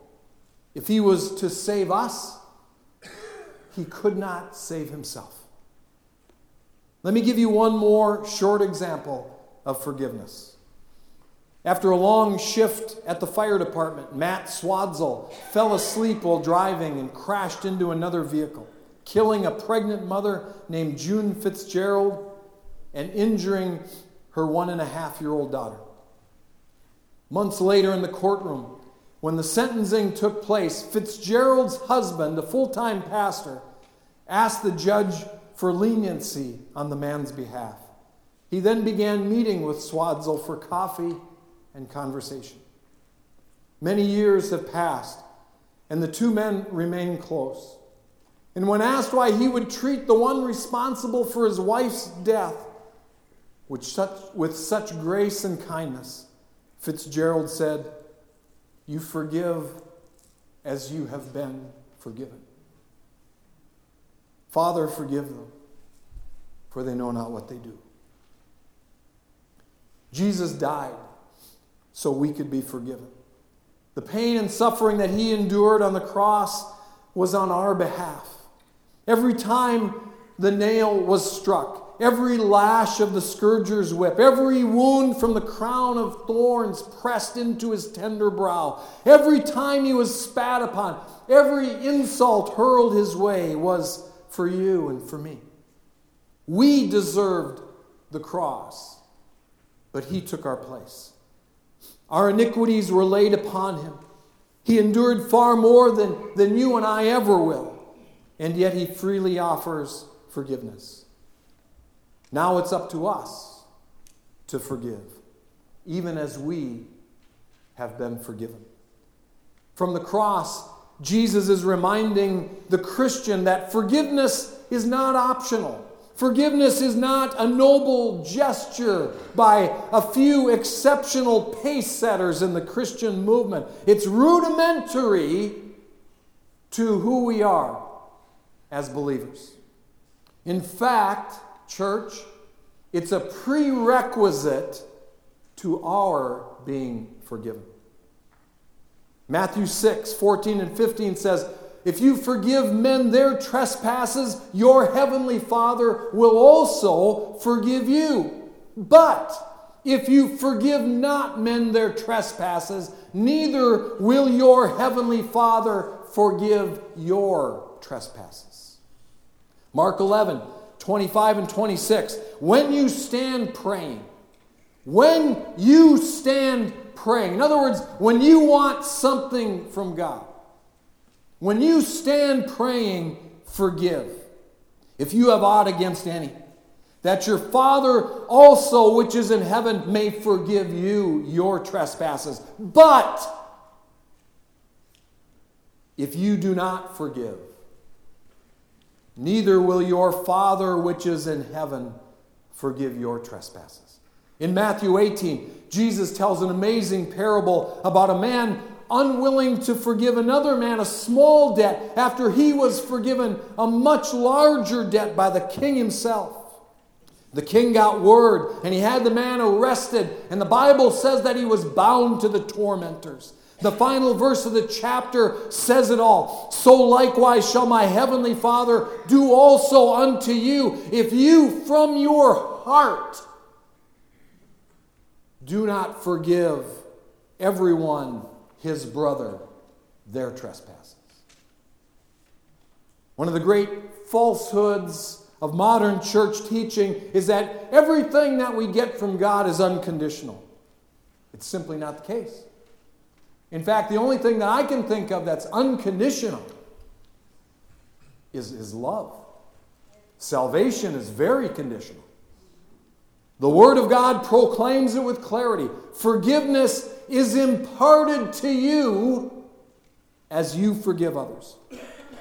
If 0.74 0.88
he 0.88 1.00
was 1.00 1.34
to 1.36 1.48
save 1.48 1.90
us, 1.90 2.38
he 3.74 3.84
could 3.84 4.16
not 4.16 4.56
save 4.56 4.90
himself. 4.90 5.44
Let 7.02 7.14
me 7.14 7.20
give 7.20 7.38
you 7.38 7.48
one 7.48 7.76
more 7.76 8.26
short 8.26 8.60
example 8.60 9.37
of 9.68 9.84
forgiveness. 9.84 10.56
After 11.62 11.90
a 11.90 11.96
long 11.96 12.38
shift 12.38 12.96
at 13.06 13.20
the 13.20 13.26
fire 13.26 13.58
department, 13.58 14.16
Matt 14.16 14.46
Swatzell 14.46 15.30
fell 15.52 15.74
asleep 15.74 16.22
while 16.22 16.40
driving 16.40 16.98
and 16.98 17.12
crashed 17.12 17.66
into 17.66 17.90
another 17.90 18.22
vehicle, 18.22 18.66
killing 19.04 19.44
a 19.44 19.50
pregnant 19.50 20.06
mother 20.06 20.54
named 20.70 20.98
June 20.98 21.34
Fitzgerald 21.34 22.32
and 22.94 23.12
injuring 23.12 23.80
her 24.30 24.46
one 24.46 24.70
and 24.70 24.80
a 24.80 24.86
half 24.86 25.20
year 25.20 25.32
old 25.32 25.52
daughter. 25.52 25.78
Months 27.28 27.60
later 27.60 27.92
in 27.92 28.00
the 28.00 28.08
courtroom, 28.08 28.80
when 29.20 29.36
the 29.36 29.44
sentencing 29.44 30.14
took 30.14 30.42
place, 30.42 30.82
Fitzgerald's 30.82 31.76
husband, 31.82 32.38
a 32.38 32.42
full 32.42 32.70
time 32.70 33.02
pastor, 33.02 33.60
asked 34.26 34.62
the 34.62 34.72
judge 34.72 35.26
for 35.54 35.74
leniency 35.74 36.60
on 36.74 36.88
the 36.88 36.96
man's 36.96 37.32
behalf. 37.32 37.76
He 38.50 38.60
then 38.60 38.84
began 38.84 39.30
meeting 39.30 39.62
with 39.62 39.78
Swatzell 39.78 40.44
for 40.44 40.56
coffee 40.56 41.14
and 41.74 41.88
conversation. 41.90 42.58
Many 43.80 44.02
years 44.02 44.50
have 44.50 44.72
passed, 44.72 45.18
and 45.90 46.02
the 46.02 46.10
two 46.10 46.32
men 46.32 46.66
remain 46.70 47.18
close. 47.18 47.76
And 48.54 48.66
when 48.66 48.80
asked 48.80 49.12
why 49.12 49.30
he 49.30 49.46
would 49.46 49.70
treat 49.70 50.06
the 50.06 50.18
one 50.18 50.42
responsible 50.44 51.24
for 51.24 51.46
his 51.46 51.60
wife's 51.60 52.08
death 52.24 52.56
with 53.68 53.84
such, 53.84 54.18
with 54.34 54.56
such 54.56 54.90
grace 55.00 55.44
and 55.44 55.64
kindness, 55.66 56.26
Fitzgerald 56.78 57.50
said, 57.50 57.86
You 58.86 58.98
forgive 58.98 59.70
as 60.64 60.90
you 60.90 61.06
have 61.06 61.32
been 61.32 61.70
forgiven. 61.98 62.40
Father, 64.48 64.88
forgive 64.88 65.28
them, 65.28 65.52
for 66.70 66.82
they 66.82 66.94
know 66.94 67.10
not 67.10 67.30
what 67.30 67.48
they 67.48 67.56
do. 67.56 67.78
Jesus 70.12 70.52
died 70.52 70.94
so 71.92 72.10
we 72.10 72.32
could 72.32 72.50
be 72.50 72.60
forgiven. 72.60 73.08
The 73.94 74.02
pain 74.02 74.36
and 74.36 74.50
suffering 74.50 74.98
that 74.98 75.10
he 75.10 75.32
endured 75.32 75.82
on 75.82 75.92
the 75.92 76.00
cross 76.00 76.64
was 77.14 77.34
on 77.34 77.50
our 77.50 77.74
behalf. 77.74 78.28
Every 79.06 79.34
time 79.34 79.92
the 80.38 80.52
nail 80.52 80.96
was 80.96 81.40
struck, 81.40 81.96
every 82.00 82.36
lash 82.36 83.00
of 83.00 83.12
the 83.12 83.20
scourger's 83.20 83.92
whip, 83.92 84.20
every 84.20 84.62
wound 84.62 85.18
from 85.18 85.34
the 85.34 85.40
crown 85.40 85.98
of 85.98 86.26
thorns 86.26 86.82
pressed 87.00 87.36
into 87.36 87.72
his 87.72 87.90
tender 87.90 88.30
brow, 88.30 88.80
every 89.04 89.40
time 89.40 89.84
he 89.84 89.94
was 89.94 90.24
spat 90.24 90.62
upon, 90.62 91.04
every 91.28 91.70
insult 91.84 92.54
hurled 92.54 92.94
his 92.94 93.16
way 93.16 93.56
was 93.56 94.08
for 94.28 94.46
you 94.46 94.88
and 94.90 95.10
for 95.10 95.18
me. 95.18 95.38
We 96.46 96.88
deserved 96.88 97.60
the 98.12 98.20
cross 98.20 98.97
but 99.92 100.06
he 100.06 100.20
took 100.20 100.46
our 100.46 100.56
place. 100.56 101.12
Our 102.10 102.30
iniquities 102.30 102.90
were 102.90 103.04
laid 103.04 103.34
upon 103.34 103.84
him. 103.84 103.94
He 104.62 104.78
endured 104.78 105.30
far 105.30 105.56
more 105.56 105.94
than, 105.94 106.34
than 106.36 106.58
you 106.58 106.76
and 106.76 106.84
I 106.84 107.06
ever 107.06 107.38
will, 107.38 107.78
and 108.38 108.56
yet 108.56 108.74
he 108.74 108.86
freely 108.86 109.38
offers 109.38 110.04
forgiveness. 110.28 111.06
Now 112.30 112.58
it's 112.58 112.72
up 112.72 112.90
to 112.90 113.06
us 113.06 113.62
to 114.48 114.58
forgive, 114.58 115.00
even 115.86 116.18
as 116.18 116.38
we 116.38 116.86
have 117.74 117.96
been 117.96 118.18
forgiven. 118.18 118.64
From 119.74 119.94
the 119.94 120.00
cross, 120.00 120.68
Jesus 121.00 121.48
is 121.48 121.64
reminding 121.64 122.64
the 122.68 122.78
Christian 122.78 123.44
that 123.44 123.70
forgiveness 123.70 124.58
is 124.70 124.84
not 124.84 125.14
optional. 125.14 125.87
Forgiveness 126.18 126.80
is 126.80 126.96
not 126.96 127.36
a 127.38 127.46
noble 127.46 128.24
gesture 128.24 129.14
by 129.36 129.72
a 129.92 130.02
few 130.02 130.48
exceptional 130.48 131.56
pace 131.62 131.88
setters 131.88 132.42
in 132.42 132.54
the 132.54 132.60
Christian 132.60 133.24
movement. 133.24 133.66
It's 133.86 134.04
rudimentary 134.04 135.52
to 136.72 136.98
who 136.98 137.24
we 137.24 137.40
are 137.44 137.88
as 138.72 138.88
believers. 138.88 139.52
In 140.44 140.60
fact, 140.60 141.36
church, 141.68 142.14
it's 142.92 143.12
a 143.12 143.20
prerequisite 143.20 144.82
to 145.58 145.80
our 145.84 146.46
being 146.66 147.14
forgiven. 147.22 147.62
Matthew 149.28 149.66
6, 149.66 150.14
14 150.14 150.62
and 150.62 150.76
15 150.76 151.14
says, 151.14 151.48
if 151.84 152.00
you 152.00 152.16
forgive 152.16 152.72
men 152.72 153.10
their 153.10 153.38
trespasses, 153.38 154.40
your 154.52 154.92
heavenly 154.92 155.38
Father 155.38 156.10
will 156.12 156.36
also 156.36 157.34
forgive 157.34 157.88
you. 157.88 158.50
But 158.76 159.32
if 159.84 160.08
you 160.08 160.36
forgive 160.36 160.82
not 160.82 161.40
men 161.40 161.72
their 161.72 161.92
trespasses, 161.92 162.90
neither 163.14 163.96
will 163.96 164.28
your 164.28 164.76
heavenly 164.76 165.22
Father 165.22 165.92
forgive 166.12 166.80
your 166.96 167.78
trespasses. 167.80 168.78
Mark 169.72 170.00
11, 170.00 170.40
25 170.78 171.38
and 171.38 171.48
26. 171.48 172.18
When 172.40 172.72
you 172.72 172.88
stand 172.88 173.54
praying, 173.54 174.04
when 174.84 175.36
you 175.56 175.98
stand 175.98 176.72
praying, 176.94 177.34
in 177.34 177.42
other 177.42 177.58
words, 177.58 177.80
when 177.98 178.20
you 178.20 178.40
want 178.40 178.84
something 178.84 179.70
from 179.70 179.94
God, 179.94 180.24
when 181.38 181.62
you 181.62 181.82
stand 181.82 182.48
praying, 182.48 183.16
forgive. 183.44 184.10
If 184.98 185.12
you 185.12 185.30
have 185.30 185.42
aught 185.42 185.68
against 185.68 186.06
any, 186.06 186.32
that 187.02 187.26
your 187.26 187.38
Father 187.38 188.02
also, 188.26 188.94
which 188.96 189.14
is 189.14 189.30
in 189.30 189.42
heaven, 189.42 189.92
may 189.92 190.10
forgive 190.10 190.72
you 190.72 191.24
your 191.26 191.60
trespasses. 191.60 192.40
But 192.58 193.24
if 195.96 196.16
you 196.16 196.36
do 196.36 196.54
not 196.54 196.96
forgive, 196.96 197.38
neither 199.16 199.60
will 199.60 199.82
your 199.82 200.12
Father, 200.24 200.76
which 200.76 201.06
is 201.06 201.28
in 201.28 201.52
heaven, 201.52 201.94
forgive 202.52 202.98
your 202.98 203.20
trespasses. 203.20 204.00
In 204.40 204.54
Matthew 204.54 204.98
18, 204.98 205.64
Jesus 205.70 206.16
tells 206.16 206.42
an 206.42 206.50
amazing 206.50 207.12
parable 207.12 207.80
about 207.84 208.10
a 208.10 208.18
man 208.18 208.60
unwilling 208.90 209.60
to 209.60 209.74
forgive 209.74 210.16
another 210.16 210.56
man 210.56 210.80
a 210.80 210.84
small 210.84 211.54
debt 211.54 211.92
after 211.96 212.30
he 212.30 212.52
was 212.52 212.80
forgiven 212.80 213.38
a 213.58 213.66
much 213.66 214.12
larger 214.12 214.88
debt 214.88 215.14
by 215.16 215.30
the 215.30 215.40
king 215.40 215.76
himself. 215.76 216.34
The 217.34 217.42
king 217.42 217.72
got 217.72 218.00
word 218.00 218.64
and 218.64 218.72
he 218.72 218.80
had 218.80 219.04
the 219.04 219.10
man 219.10 219.40
arrested, 219.40 220.10
and 220.30 220.40
the 220.40 220.46
Bible 220.46 220.90
says 220.90 221.22
that 221.22 221.36
he 221.36 221.44
was 221.44 221.64
bound 221.64 222.20
to 222.22 222.28
the 222.28 222.40
tormentors. 222.40 223.34
The 223.60 223.72
final 223.72 224.14
verse 224.14 224.46
of 224.46 224.52
the 224.52 224.66
chapter 224.66 225.50
says 225.50 225.90
it 225.90 225.98
all. 225.98 226.50
So 226.52 226.74
likewise 226.74 227.50
shall 227.50 227.66
my 227.66 227.84
heavenly 227.84 228.34
Father 228.34 228.88
do 229.08 229.32
also 229.32 229.94
unto 229.94 230.32
you, 230.32 230.82
if 230.92 231.12
you 231.12 231.64
from 231.66 231.96
your 231.96 232.62
heart 232.64 233.20
do 235.44 235.66
not 235.66 236.04
forgive 236.04 236.64
everyone 237.40 238.22
his 238.60 238.84
brother 238.84 239.38
their 240.06 240.30
trespasses. 240.30 240.96
One 243.16 243.28
of 243.28 243.34
the 243.34 243.40
great 243.40 243.68
falsehoods 244.06 245.24
of 245.42 245.54
modern 245.54 246.00
church 246.00 246.48
teaching 246.48 246.94
is 247.12 247.26
that 247.26 247.68
everything 247.72 248.38
that 248.38 248.54
we 248.54 248.66
get 248.66 248.98
from 248.98 249.16
God 249.16 249.48
is 249.48 249.60
unconditional. 249.60 250.42
It's 251.34 251.46
simply 251.46 251.76
not 251.76 251.98
the 251.98 252.14
case. 252.14 252.42
In 253.50 253.64
fact, 253.64 253.90
the 253.90 253.96
only 253.96 254.18
thing 254.18 254.38
that 254.40 254.48
I 254.48 254.62
can 254.62 254.82
think 254.84 255.10
of 255.10 255.24
that's 255.24 255.46
unconditional 255.46 256.44
is, 258.32 258.52
is 258.52 258.74
love. 258.74 259.14
Salvation 260.18 260.94
is 260.94 261.08
very 261.08 261.48
conditional. 261.48 262.04
The 263.40 263.48
Word 263.48 263.78
of 263.78 263.88
God 263.88 264.24
proclaims 264.24 264.96
it 264.96 265.02
with 265.02 265.22
clarity. 265.22 265.68
Forgiveness 265.94 266.92
is 267.08 267.34
imparted 267.34 268.32
to 268.34 268.50
you 268.50 269.44
as 270.30 270.56
you 270.56 270.74
forgive 270.74 271.16
others. 271.16 271.56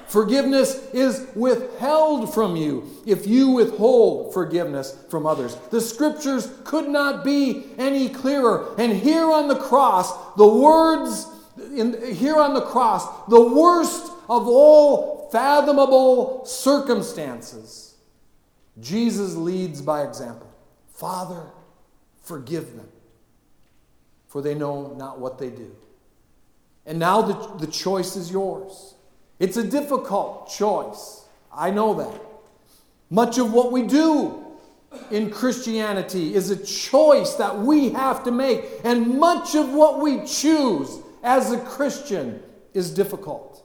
Forgiveness 0.08 0.88
is 0.94 1.28
withheld 1.36 2.34
from 2.34 2.56
you 2.56 2.90
if 3.06 3.28
you 3.28 3.50
withhold 3.50 4.34
forgiveness 4.34 4.98
from 5.10 5.26
others. 5.26 5.56
The 5.70 5.82
scriptures 5.82 6.50
could 6.64 6.88
not 6.88 7.26
be 7.26 7.66
any 7.78 8.08
clearer. 8.08 8.74
And 8.78 8.94
here 8.94 9.30
on 9.30 9.50
the 9.50 9.58
cross, 9.58 10.36
the 10.36 10.48
words 10.48 11.28
in, 11.76 12.16
here 12.16 12.38
on 12.38 12.54
the 12.54 12.62
cross, 12.62 13.06
the 13.28 13.54
worst 13.54 14.12
of 14.30 14.48
all 14.48 15.30
fathomable 15.30 16.46
circumstances, 16.46 17.96
Jesus 18.80 19.36
leads 19.36 19.82
by 19.82 20.04
example. 20.04 20.50
Father, 20.88 21.44
forgive 22.24 22.76
them, 22.78 22.88
for 24.28 24.42
they 24.42 24.54
know 24.54 24.94
not 24.98 25.20
what 25.20 25.38
they 25.38 25.50
do. 25.50 25.76
And 26.86 27.00
now 27.00 27.22
the, 27.22 27.66
the 27.66 27.72
choice 27.72 28.16
is 28.16 28.32
yours. 28.32 28.96
It's 29.40 29.58
a 29.58 29.64
difficult 29.64 30.50
choice. 30.50 31.26
I 31.54 31.72
know 31.72 31.94
that. 31.96 32.22
Much 33.10 33.38
of 33.38 33.54
what 33.54 33.72
we 33.72 33.84
do 33.84 34.46
in 35.12 35.30
Christianity 35.30 36.34
is 36.34 36.50
a 36.50 36.66
choice 36.66 37.36
that 37.36 37.58
we 37.58 37.90
have 37.90 38.24
to 38.24 38.32
make, 38.32 38.66
and 38.84 39.20
much 39.20 39.56
of 39.56 39.74
what 39.74 40.00
we 40.00 40.26
choose 40.26 41.00
as 41.24 41.52
a 41.52 41.60
Christian 41.60 42.42
is 42.74 42.94
difficult. 42.94 43.64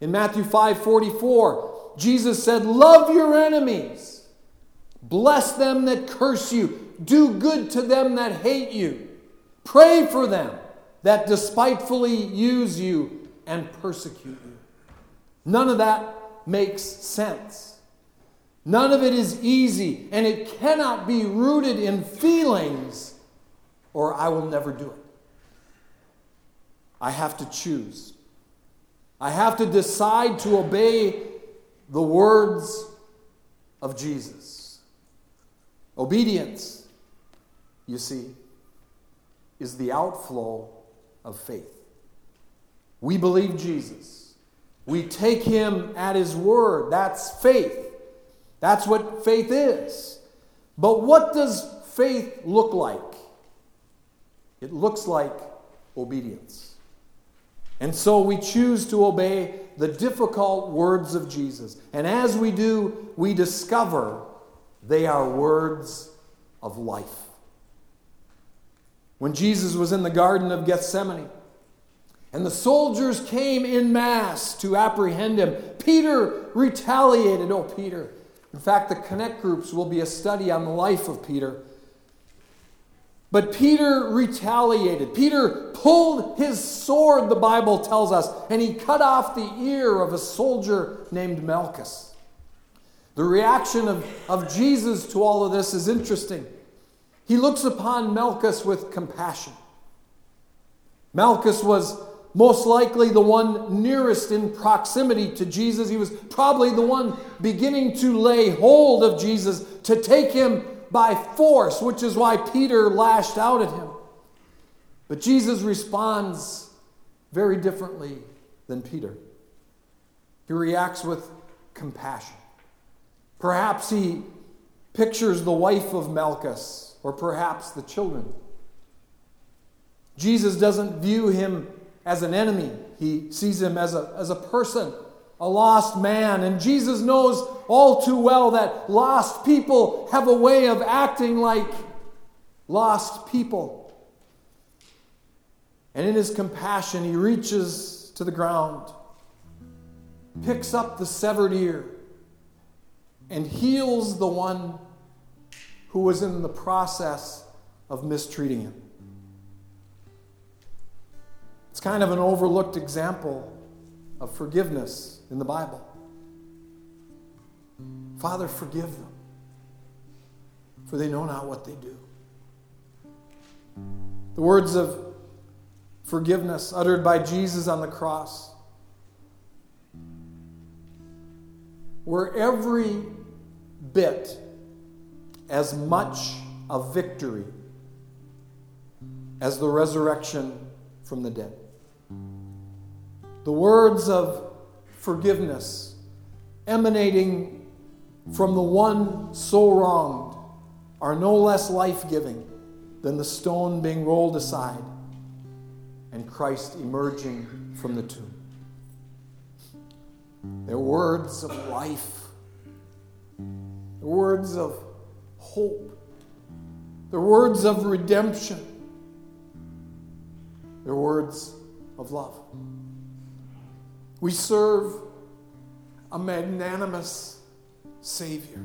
In 0.00 0.10
Matthew 0.10 0.44
5 0.44 0.82
44, 0.82 1.94
Jesus 1.96 2.42
said, 2.42 2.64
Love 2.64 3.14
your 3.14 3.34
enemies, 3.34 4.26
bless 5.02 5.52
them 5.52 5.84
that 5.86 6.06
curse 6.06 6.52
you, 6.52 6.94
do 7.02 7.34
good 7.34 7.70
to 7.72 7.82
them 7.82 8.16
that 8.16 8.42
hate 8.42 8.70
you, 8.72 9.05
pray 9.66 10.06
for 10.06 10.26
them 10.26 10.58
that 11.02 11.26
despitefully 11.26 12.14
use 12.16 12.80
you 12.80 13.28
and 13.46 13.70
persecute 13.82 14.38
you. 14.44 14.56
None 15.44 15.68
of 15.68 15.78
that 15.78 16.14
makes 16.46 16.82
sense. 16.82 17.78
None 18.64 18.92
of 18.92 19.02
it 19.02 19.14
is 19.14 19.42
easy, 19.44 20.08
and 20.10 20.26
it 20.26 20.58
cannot 20.58 21.06
be 21.06 21.24
rooted 21.24 21.78
in 21.78 22.02
feelings, 22.02 23.14
or 23.92 24.14
I 24.14 24.28
will 24.28 24.46
never 24.46 24.72
do 24.72 24.86
it. 24.86 25.04
I 27.00 27.10
have 27.10 27.36
to 27.36 27.48
choose. 27.50 28.14
I 29.20 29.30
have 29.30 29.56
to 29.58 29.66
decide 29.66 30.38
to 30.40 30.58
obey 30.58 31.22
the 31.88 32.02
words 32.02 32.86
of 33.80 33.96
Jesus. 33.96 34.80
Obedience, 35.96 36.88
you 37.86 37.98
see, 37.98 38.34
is 39.58 39.76
the 39.76 39.92
outflow 39.92 40.68
of 41.24 41.38
faith. 41.38 41.68
We 43.00 43.16
believe 43.18 43.56
Jesus. 43.56 44.34
We 44.86 45.02
take 45.02 45.42
him 45.42 45.92
at 45.96 46.16
his 46.16 46.34
word. 46.34 46.92
That's 46.92 47.30
faith. 47.42 47.76
That's 48.60 48.86
what 48.86 49.24
faith 49.24 49.50
is. 49.50 50.18
But 50.78 51.02
what 51.02 51.32
does 51.32 51.68
faith 51.94 52.40
look 52.44 52.72
like? 52.72 53.00
It 54.60 54.72
looks 54.72 55.06
like 55.06 55.32
obedience. 55.96 56.74
And 57.80 57.94
so 57.94 58.20
we 58.20 58.38
choose 58.38 58.88
to 58.90 59.04
obey 59.04 59.60
the 59.76 59.88
difficult 59.88 60.70
words 60.70 61.14
of 61.14 61.28
Jesus. 61.28 61.76
And 61.92 62.06
as 62.06 62.36
we 62.36 62.50
do, 62.50 63.10
we 63.16 63.34
discover 63.34 64.22
they 64.86 65.06
are 65.06 65.28
words 65.28 66.10
of 66.62 66.78
life. 66.78 67.25
When 69.18 69.32
Jesus 69.32 69.74
was 69.74 69.92
in 69.92 70.02
the 70.02 70.10
Garden 70.10 70.52
of 70.52 70.66
Gethsemane, 70.66 71.28
and 72.32 72.44
the 72.44 72.50
soldiers 72.50 73.20
came 73.20 73.64
in 73.64 73.92
mass 73.92 74.54
to 74.60 74.76
apprehend 74.76 75.38
him. 75.38 75.54
Peter 75.78 76.50
retaliated. 76.52 77.50
Oh, 77.50 77.62
Peter. 77.62 78.10
In 78.52 78.58
fact, 78.58 78.90
the 78.90 78.96
Connect 78.96 79.40
groups 79.40 79.72
will 79.72 79.86
be 79.86 80.00
a 80.00 80.06
study 80.06 80.50
on 80.50 80.64
the 80.64 80.70
life 80.70 81.08
of 81.08 81.26
Peter. 81.26 81.62
But 83.30 83.54
Peter 83.54 84.08
retaliated. 84.10 85.14
Peter 85.14 85.70
pulled 85.74 86.38
his 86.38 86.62
sword, 86.62 87.28
the 87.28 87.36
Bible 87.36 87.78
tells 87.78 88.12
us, 88.12 88.28
and 88.50 88.60
he 88.60 88.74
cut 88.74 89.00
off 89.00 89.34
the 89.34 89.52
ear 89.58 90.00
of 90.00 90.12
a 90.12 90.18
soldier 90.18 91.06
named 91.10 91.42
Malchus. 91.42 92.14
The 93.14 93.24
reaction 93.24 93.88
of, 93.88 94.06
of 94.28 94.54
Jesus 94.54 95.10
to 95.12 95.22
all 95.22 95.44
of 95.44 95.52
this 95.52 95.72
is 95.72 95.88
interesting. 95.88 96.46
He 97.26 97.36
looks 97.36 97.64
upon 97.64 98.14
Malchus 98.14 98.64
with 98.64 98.90
compassion. 98.92 99.52
Malchus 101.12 101.62
was 101.62 102.00
most 102.34 102.66
likely 102.66 103.08
the 103.08 103.20
one 103.20 103.82
nearest 103.82 104.30
in 104.30 104.54
proximity 104.54 105.34
to 105.36 105.46
Jesus. 105.46 105.88
He 105.88 105.96
was 105.96 106.10
probably 106.10 106.70
the 106.70 106.82
one 106.82 107.16
beginning 107.40 107.96
to 107.98 108.18
lay 108.18 108.50
hold 108.50 109.02
of 109.02 109.18
Jesus 109.20 109.64
to 109.84 110.00
take 110.00 110.32
him 110.32 110.64
by 110.90 111.14
force, 111.14 111.80
which 111.80 112.02
is 112.02 112.14
why 112.14 112.36
Peter 112.36 112.90
lashed 112.90 113.38
out 113.38 113.62
at 113.62 113.70
him. 113.70 113.88
But 115.08 115.20
Jesus 115.20 115.62
responds 115.62 116.70
very 117.32 117.56
differently 117.56 118.18
than 118.66 118.82
Peter. 118.82 119.14
He 120.46 120.52
reacts 120.52 121.04
with 121.04 121.28
compassion. 121.74 122.36
Perhaps 123.38 123.90
he 123.90 124.22
pictures 124.92 125.42
the 125.42 125.52
wife 125.52 125.92
of 125.92 126.12
Malchus, 126.12 126.85
or 127.06 127.12
perhaps 127.12 127.70
the 127.70 127.82
children. 127.82 128.34
Jesus 130.16 130.56
doesn't 130.56 131.00
view 131.00 131.28
him 131.28 131.68
as 132.04 132.24
an 132.24 132.34
enemy, 132.34 132.72
he 132.98 133.30
sees 133.30 133.62
him 133.62 133.78
as 133.78 133.94
a, 133.94 134.12
as 134.16 134.30
a 134.30 134.34
person, 134.34 134.92
a 135.38 135.48
lost 135.48 136.00
man. 136.00 136.42
And 136.42 136.60
Jesus 136.60 137.00
knows 137.00 137.48
all 137.68 138.02
too 138.02 138.18
well 138.18 138.50
that 138.52 138.90
lost 138.90 139.44
people 139.44 140.08
have 140.10 140.26
a 140.26 140.32
way 140.34 140.66
of 140.66 140.82
acting 140.82 141.36
like 141.36 141.72
lost 142.66 143.30
people. 143.30 143.96
And 145.94 146.08
in 146.08 146.16
his 146.16 146.30
compassion, 146.30 147.04
he 147.04 147.14
reaches 147.14 148.10
to 148.16 148.24
the 148.24 148.32
ground, 148.32 148.90
picks 150.44 150.74
up 150.74 150.98
the 150.98 151.06
severed 151.06 151.52
ear, 151.52 151.84
and 153.30 153.46
heals 153.46 154.18
the 154.18 154.26
one 154.26 154.80
who 155.96 156.02
was 156.02 156.20
in 156.20 156.42
the 156.42 156.48
process 156.50 157.42
of 157.88 158.04
mistreating 158.04 158.60
him. 158.60 158.74
It's 161.70 161.80
kind 161.80 162.02
of 162.02 162.10
an 162.10 162.18
overlooked 162.18 162.76
example 162.76 163.50
of 164.20 164.36
forgiveness 164.36 165.22
in 165.30 165.38
the 165.38 165.44
Bible. 165.46 165.80
Father, 168.18 168.46
forgive 168.46 168.92
them, 168.92 169.14
for 170.84 170.98
they 170.98 171.08
know 171.08 171.24
not 171.24 171.46
what 171.46 171.64
they 171.64 171.76
do. 171.76 171.96
The 174.34 174.42
words 174.42 174.74
of 174.74 175.14
forgiveness 176.04 176.74
uttered 176.76 177.02
by 177.02 177.20
Jesus 177.20 177.68
on 177.68 177.80
the 177.80 177.88
cross 177.88 178.50
were 182.04 182.36
every 182.36 183.02
bit 183.94 184.42
as 185.48 185.74
much 185.74 186.34
a 186.68 186.92
victory 186.92 187.44
as 189.40 189.58
the 189.58 189.68
resurrection 189.68 190.58
from 191.04 191.22
the 191.22 191.30
dead. 191.30 191.52
The 193.44 193.52
words 193.52 194.08
of 194.08 194.52
forgiveness 194.98 195.94
emanating 196.66 197.66
from 198.32 198.54
the 198.54 198.62
one 198.62 199.34
so 199.34 199.70
wronged 199.70 200.36
are 201.00 201.14
no 201.14 201.36
less 201.36 201.70
life 201.70 202.08
giving 202.10 202.44
than 203.02 203.16
the 203.16 203.24
stone 203.24 203.80
being 203.80 204.04
rolled 204.04 204.34
aside 204.34 204.82
and 206.12 206.28
Christ 206.28 206.74
emerging 206.76 207.76
from 207.80 207.94
the 207.94 208.02
tomb. 208.02 208.32
They're 210.66 210.78
words 210.78 211.44
of 211.44 211.68
life, 211.68 212.22
words 214.00 214.56
of 214.56 214.85
hope, 215.54 215.98
they're 217.10 217.20
words 217.20 217.64
of 217.64 217.86
redemption, 217.86 218.60
they're 220.84 220.94
words 220.94 221.54
of 221.98 222.10
love. 222.12 222.38
We 224.20 224.30
serve 224.30 224.94
a 226.12 226.18
magnanimous 226.18 227.40
Savior, 228.00 228.60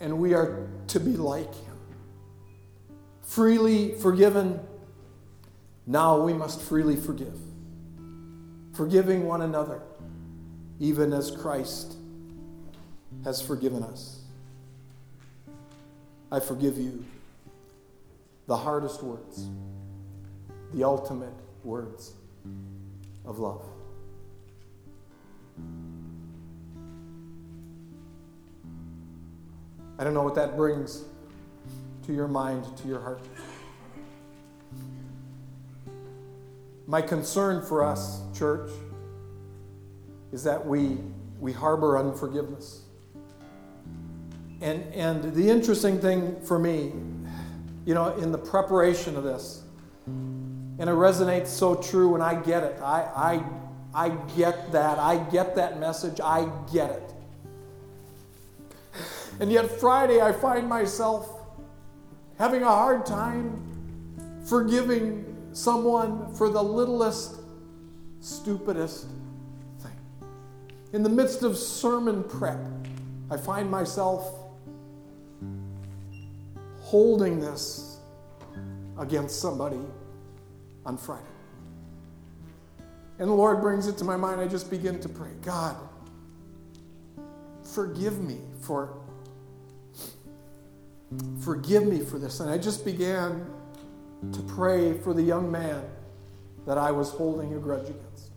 and 0.00 0.18
we 0.18 0.34
are 0.34 0.68
to 0.88 1.00
be 1.00 1.16
like 1.16 1.54
Him. 1.54 1.76
Freely 3.22 3.92
forgiven, 3.94 4.60
now 5.86 6.20
we 6.20 6.32
must 6.32 6.60
freely 6.60 6.96
forgive 6.96 7.38
forgiving 8.76 9.24
one 9.24 9.40
another, 9.40 9.80
even 10.78 11.12
as 11.14 11.30
Christ 11.30 11.96
has 13.24 13.40
forgiven 13.40 13.82
us. 13.82 14.15
I 16.36 16.38
forgive 16.38 16.76
you. 16.76 17.02
The 18.46 18.58
hardest 18.58 19.02
words, 19.02 19.48
the 20.74 20.84
ultimate 20.84 21.32
words 21.64 22.12
of 23.24 23.38
love. 23.38 23.62
I 29.98 30.04
don't 30.04 30.12
know 30.12 30.24
what 30.24 30.34
that 30.34 30.58
brings 30.58 31.04
to 32.04 32.12
your 32.12 32.28
mind, 32.28 32.66
to 32.82 32.86
your 32.86 33.00
heart. 33.00 33.22
My 36.86 37.00
concern 37.00 37.64
for 37.64 37.82
us, 37.82 38.20
church, 38.36 38.70
is 40.32 40.44
that 40.44 40.66
we, 40.66 40.98
we 41.40 41.54
harbor 41.54 41.96
unforgiveness. 41.96 42.82
And, 44.60 44.82
and 44.94 45.34
the 45.34 45.50
interesting 45.50 46.00
thing 46.00 46.40
for 46.40 46.58
me, 46.58 46.92
you 47.84 47.94
know, 47.94 48.14
in 48.16 48.32
the 48.32 48.38
preparation 48.38 49.16
of 49.16 49.24
this, 49.24 49.62
and 50.06 50.80
it 50.80 50.92
resonates 50.92 51.48
so 51.48 51.74
true, 51.74 52.14
and 52.14 52.22
I 52.22 52.40
get 52.42 52.62
it. 52.62 52.80
I, 52.82 53.42
I, 53.94 54.04
I 54.06 54.08
get 54.36 54.72
that. 54.72 54.98
I 54.98 55.18
get 55.30 55.56
that 55.56 55.80
message. 55.80 56.20
I 56.20 56.50
get 56.72 56.90
it. 56.90 57.12
And 59.40 59.52
yet, 59.52 59.70
Friday, 59.70 60.20
I 60.20 60.32
find 60.32 60.68
myself 60.68 61.30
having 62.38 62.62
a 62.62 62.66
hard 62.66 63.04
time 63.04 63.62
forgiving 64.46 65.50
someone 65.52 66.34
for 66.34 66.48
the 66.48 66.62
littlest, 66.62 67.36
stupidest 68.20 69.06
thing. 69.80 69.96
In 70.92 71.02
the 71.02 71.08
midst 71.08 71.42
of 71.42 71.56
sermon 71.56 72.22
prep, 72.24 72.60
I 73.30 73.36
find 73.36 73.70
myself 73.70 74.45
holding 76.86 77.40
this 77.40 77.98
against 78.96 79.40
somebody 79.40 79.80
on 80.84 80.96
Friday. 80.96 81.24
And 83.18 83.28
the 83.28 83.34
Lord 83.34 83.60
brings 83.60 83.88
it 83.88 83.98
to 83.98 84.04
my 84.04 84.16
mind. 84.16 84.40
I 84.40 84.46
just 84.46 84.70
begin 84.70 85.00
to 85.00 85.08
pray 85.08 85.30
God, 85.42 85.76
forgive 87.64 88.22
me 88.22 88.38
for. 88.60 88.96
Forgive 91.40 91.86
me 91.86 92.00
for 92.00 92.20
this. 92.20 92.38
And 92.38 92.48
I 92.48 92.58
just 92.58 92.84
began 92.84 93.44
to 94.32 94.42
pray 94.42 94.96
for 94.98 95.12
the 95.12 95.22
young 95.22 95.50
man 95.50 95.82
that 96.68 96.78
I 96.78 96.92
was 96.92 97.10
holding 97.10 97.54
a 97.54 97.58
grudge 97.58 97.88
against. 97.88 98.30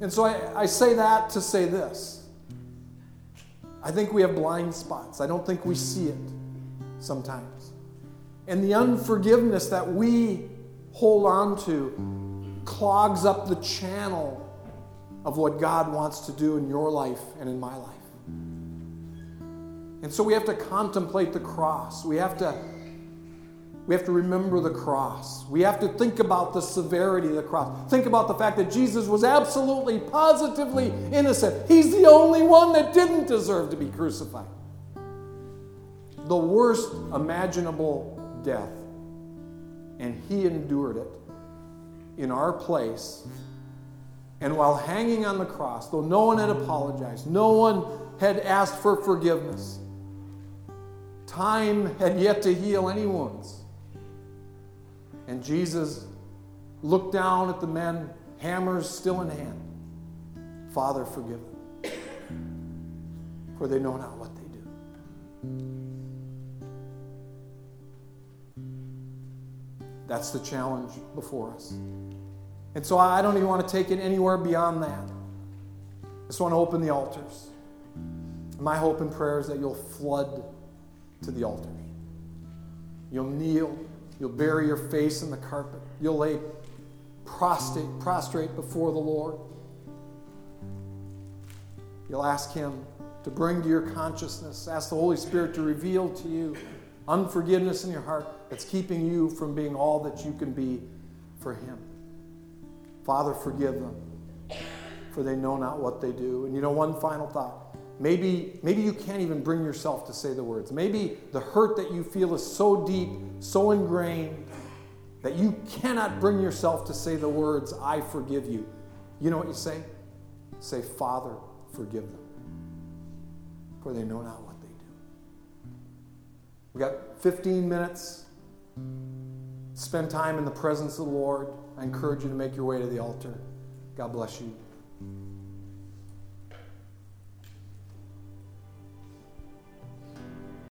And 0.00 0.12
so 0.12 0.24
I, 0.24 0.62
I 0.62 0.66
say 0.66 0.94
that 0.94 1.30
to 1.30 1.40
say 1.40 1.66
this. 1.66 2.19
I 3.82 3.90
think 3.90 4.12
we 4.12 4.22
have 4.22 4.34
blind 4.34 4.74
spots. 4.74 5.20
I 5.20 5.26
don't 5.26 5.44
think 5.44 5.64
we 5.64 5.74
see 5.74 6.08
it 6.08 6.18
sometimes. 6.98 7.72
And 8.46 8.62
the 8.62 8.74
unforgiveness 8.74 9.68
that 9.68 9.90
we 9.92 10.50
hold 10.92 11.26
on 11.26 11.62
to 11.64 12.62
clogs 12.64 13.24
up 13.24 13.48
the 13.48 13.56
channel 13.56 14.46
of 15.24 15.36
what 15.36 15.60
God 15.60 15.92
wants 15.92 16.20
to 16.20 16.32
do 16.32 16.56
in 16.56 16.68
your 16.68 16.90
life 16.90 17.20
and 17.38 17.48
in 17.48 17.60
my 17.60 17.76
life. 17.76 17.96
And 20.02 20.12
so 20.12 20.22
we 20.22 20.32
have 20.32 20.46
to 20.46 20.54
contemplate 20.54 21.32
the 21.32 21.40
cross. 21.40 22.04
We 22.04 22.16
have 22.16 22.38
to 22.38 22.54
we 23.90 23.96
have 23.96 24.04
to 24.04 24.12
remember 24.12 24.60
the 24.60 24.70
cross. 24.70 25.44
We 25.46 25.62
have 25.62 25.80
to 25.80 25.88
think 25.88 26.20
about 26.20 26.54
the 26.54 26.60
severity 26.60 27.26
of 27.26 27.34
the 27.34 27.42
cross. 27.42 27.90
Think 27.90 28.06
about 28.06 28.28
the 28.28 28.34
fact 28.34 28.56
that 28.58 28.70
Jesus 28.70 29.08
was 29.08 29.24
absolutely, 29.24 29.98
positively 29.98 30.92
innocent. 31.10 31.68
He's 31.68 31.90
the 31.90 32.06
only 32.06 32.40
one 32.44 32.72
that 32.74 32.94
didn't 32.94 33.26
deserve 33.26 33.68
to 33.70 33.76
be 33.76 33.88
crucified. 33.88 34.46
The 34.94 36.36
worst 36.36 36.92
imaginable 37.12 38.40
death. 38.44 38.70
And 39.98 40.22
he 40.28 40.46
endured 40.46 40.96
it 40.96 41.08
in 42.16 42.30
our 42.30 42.52
place. 42.52 43.26
And 44.40 44.56
while 44.56 44.76
hanging 44.76 45.26
on 45.26 45.36
the 45.36 45.46
cross, 45.46 45.88
though 45.88 46.00
no 46.00 46.26
one 46.26 46.38
had 46.38 46.50
apologized, 46.50 47.26
no 47.28 47.54
one 47.54 47.86
had 48.20 48.38
asked 48.38 48.76
for 48.76 49.02
forgiveness, 49.02 49.80
time 51.26 51.98
had 51.98 52.20
yet 52.20 52.40
to 52.42 52.54
heal 52.54 52.88
any 52.88 53.04
wounds. 53.04 53.59
And 55.30 55.42
Jesus 55.44 56.06
looked 56.82 57.12
down 57.12 57.48
at 57.50 57.60
the 57.60 57.66
men, 57.66 58.10
hammers 58.38 58.90
still 58.90 59.20
in 59.20 59.30
hand. 59.30 59.60
Father, 60.74 61.04
forgive 61.04 61.38
them, 61.38 61.92
for 63.56 63.68
they 63.68 63.78
know 63.78 63.96
not 63.96 64.18
what 64.18 64.34
they 64.34 64.42
do. 64.42 64.60
That's 70.08 70.32
the 70.32 70.40
challenge 70.40 70.94
before 71.14 71.54
us. 71.54 71.74
And 72.74 72.84
so 72.84 72.98
I 72.98 73.22
don't 73.22 73.36
even 73.36 73.46
want 73.46 73.64
to 73.64 73.72
take 73.72 73.92
it 73.92 74.00
anywhere 74.00 74.36
beyond 74.36 74.82
that. 74.82 75.08
I 76.02 76.26
just 76.26 76.40
want 76.40 76.50
to 76.50 76.56
open 76.56 76.80
the 76.80 76.90
altars. 76.90 77.50
My 78.58 78.76
hope 78.76 79.00
and 79.00 79.12
prayer 79.12 79.38
is 79.38 79.46
that 79.46 79.60
you'll 79.60 79.76
flood 79.76 80.42
to 81.22 81.30
the 81.30 81.44
altars. 81.44 81.68
You'll 83.12 83.30
kneel 83.30 83.78
You'll 84.20 84.28
bury 84.28 84.66
your 84.66 84.76
face 84.76 85.22
in 85.22 85.30
the 85.30 85.38
carpet. 85.38 85.80
You'll 86.00 86.18
lay 86.18 86.38
prostrate, 87.24 87.86
prostrate 88.00 88.54
before 88.54 88.92
the 88.92 88.98
Lord. 88.98 89.36
You'll 92.08 92.26
ask 92.26 92.52
Him 92.52 92.84
to 93.24 93.30
bring 93.30 93.62
to 93.62 93.68
your 93.68 93.82
consciousness, 93.82 94.68
ask 94.68 94.90
the 94.90 94.96
Holy 94.96 95.16
Spirit 95.16 95.54
to 95.54 95.62
reveal 95.62 96.10
to 96.10 96.28
you 96.28 96.56
unforgiveness 97.08 97.84
in 97.84 97.90
your 97.90 98.02
heart 98.02 98.26
that's 98.50 98.64
keeping 98.64 99.06
you 99.06 99.30
from 99.30 99.54
being 99.54 99.74
all 99.74 100.00
that 100.00 100.24
you 100.24 100.32
can 100.34 100.52
be 100.52 100.80
for 101.40 101.54
Him. 101.54 101.78
Father, 103.04 103.32
forgive 103.32 103.74
them, 103.74 103.94
for 105.12 105.22
they 105.22 105.34
know 105.34 105.56
not 105.56 105.80
what 105.80 106.00
they 106.00 106.12
do. 106.12 106.44
And 106.44 106.54
you 106.54 106.60
know, 106.60 106.70
one 106.70 107.00
final 107.00 107.26
thought. 107.26 107.69
Maybe, 108.00 108.58
maybe 108.62 108.80
you 108.80 108.94
can't 108.94 109.20
even 109.20 109.42
bring 109.42 109.62
yourself 109.62 110.06
to 110.06 110.14
say 110.14 110.32
the 110.32 110.42
words. 110.42 110.72
Maybe 110.72 111.18
the 111.32 111.40
hurt 111.40 111.76
that 111.76 111.92
you 111.92 112.02
feel 112.02 112.34
is 112.34 112.44
so 112.44 112.86
deep, 112.86 113.10
so 113.40 113.72
ingrained, 113.72 114.46
that 115.22 115.34
you 115.34 115.54
cannot 115.68 116.18
bring 116.18 116.40
yourself 116.40 116.86
to 116.86 116.94
say 116.94 117.16
the 117.16 117.28
words, 117.28 117.74
I 117.74 118.00
forgive 118.00 118.46
you. 118.46 118.66
You 119.20 119.28
know 119.28 119.36
what 119.36 119.48
you 119.48 119.54
say? 119.54 119.82
Say, 120.60 120.80
Father, 120.80 121.34
forgive 121.74 122.04
them, 122.04 122.24
for 123.82 123.92
they 123.92 124.02
know 124.02 124.22
not 124.22 124.42
what 124.44 124.58
they 124.62 124.68
do. 124.68 125.70
We 126.72 126.80
got 126.80 127.22
15 127.22 127.68
minutes. 127.68 128.24
Spend 129.74 130.10
time 130.10 130.38
in 130.38 130.46
the 130.46 130.50
presence 130.50 130.98
of 130.98 131.04
the 131.04 131.12
Lord. 131.12 131.48
I 131.76 131.82
encourage 131.82 132.22
you 132.22 132.30
to 132.30 132.34
make 132.34 132.56
your 132.56 132.64
way 132.64 132.78
to 132.78 132.86
the 132.86 132.98
altar. 132.98 133.38
God 133.94 134.12
bless 134.12 134.40
you. 134.40 134.56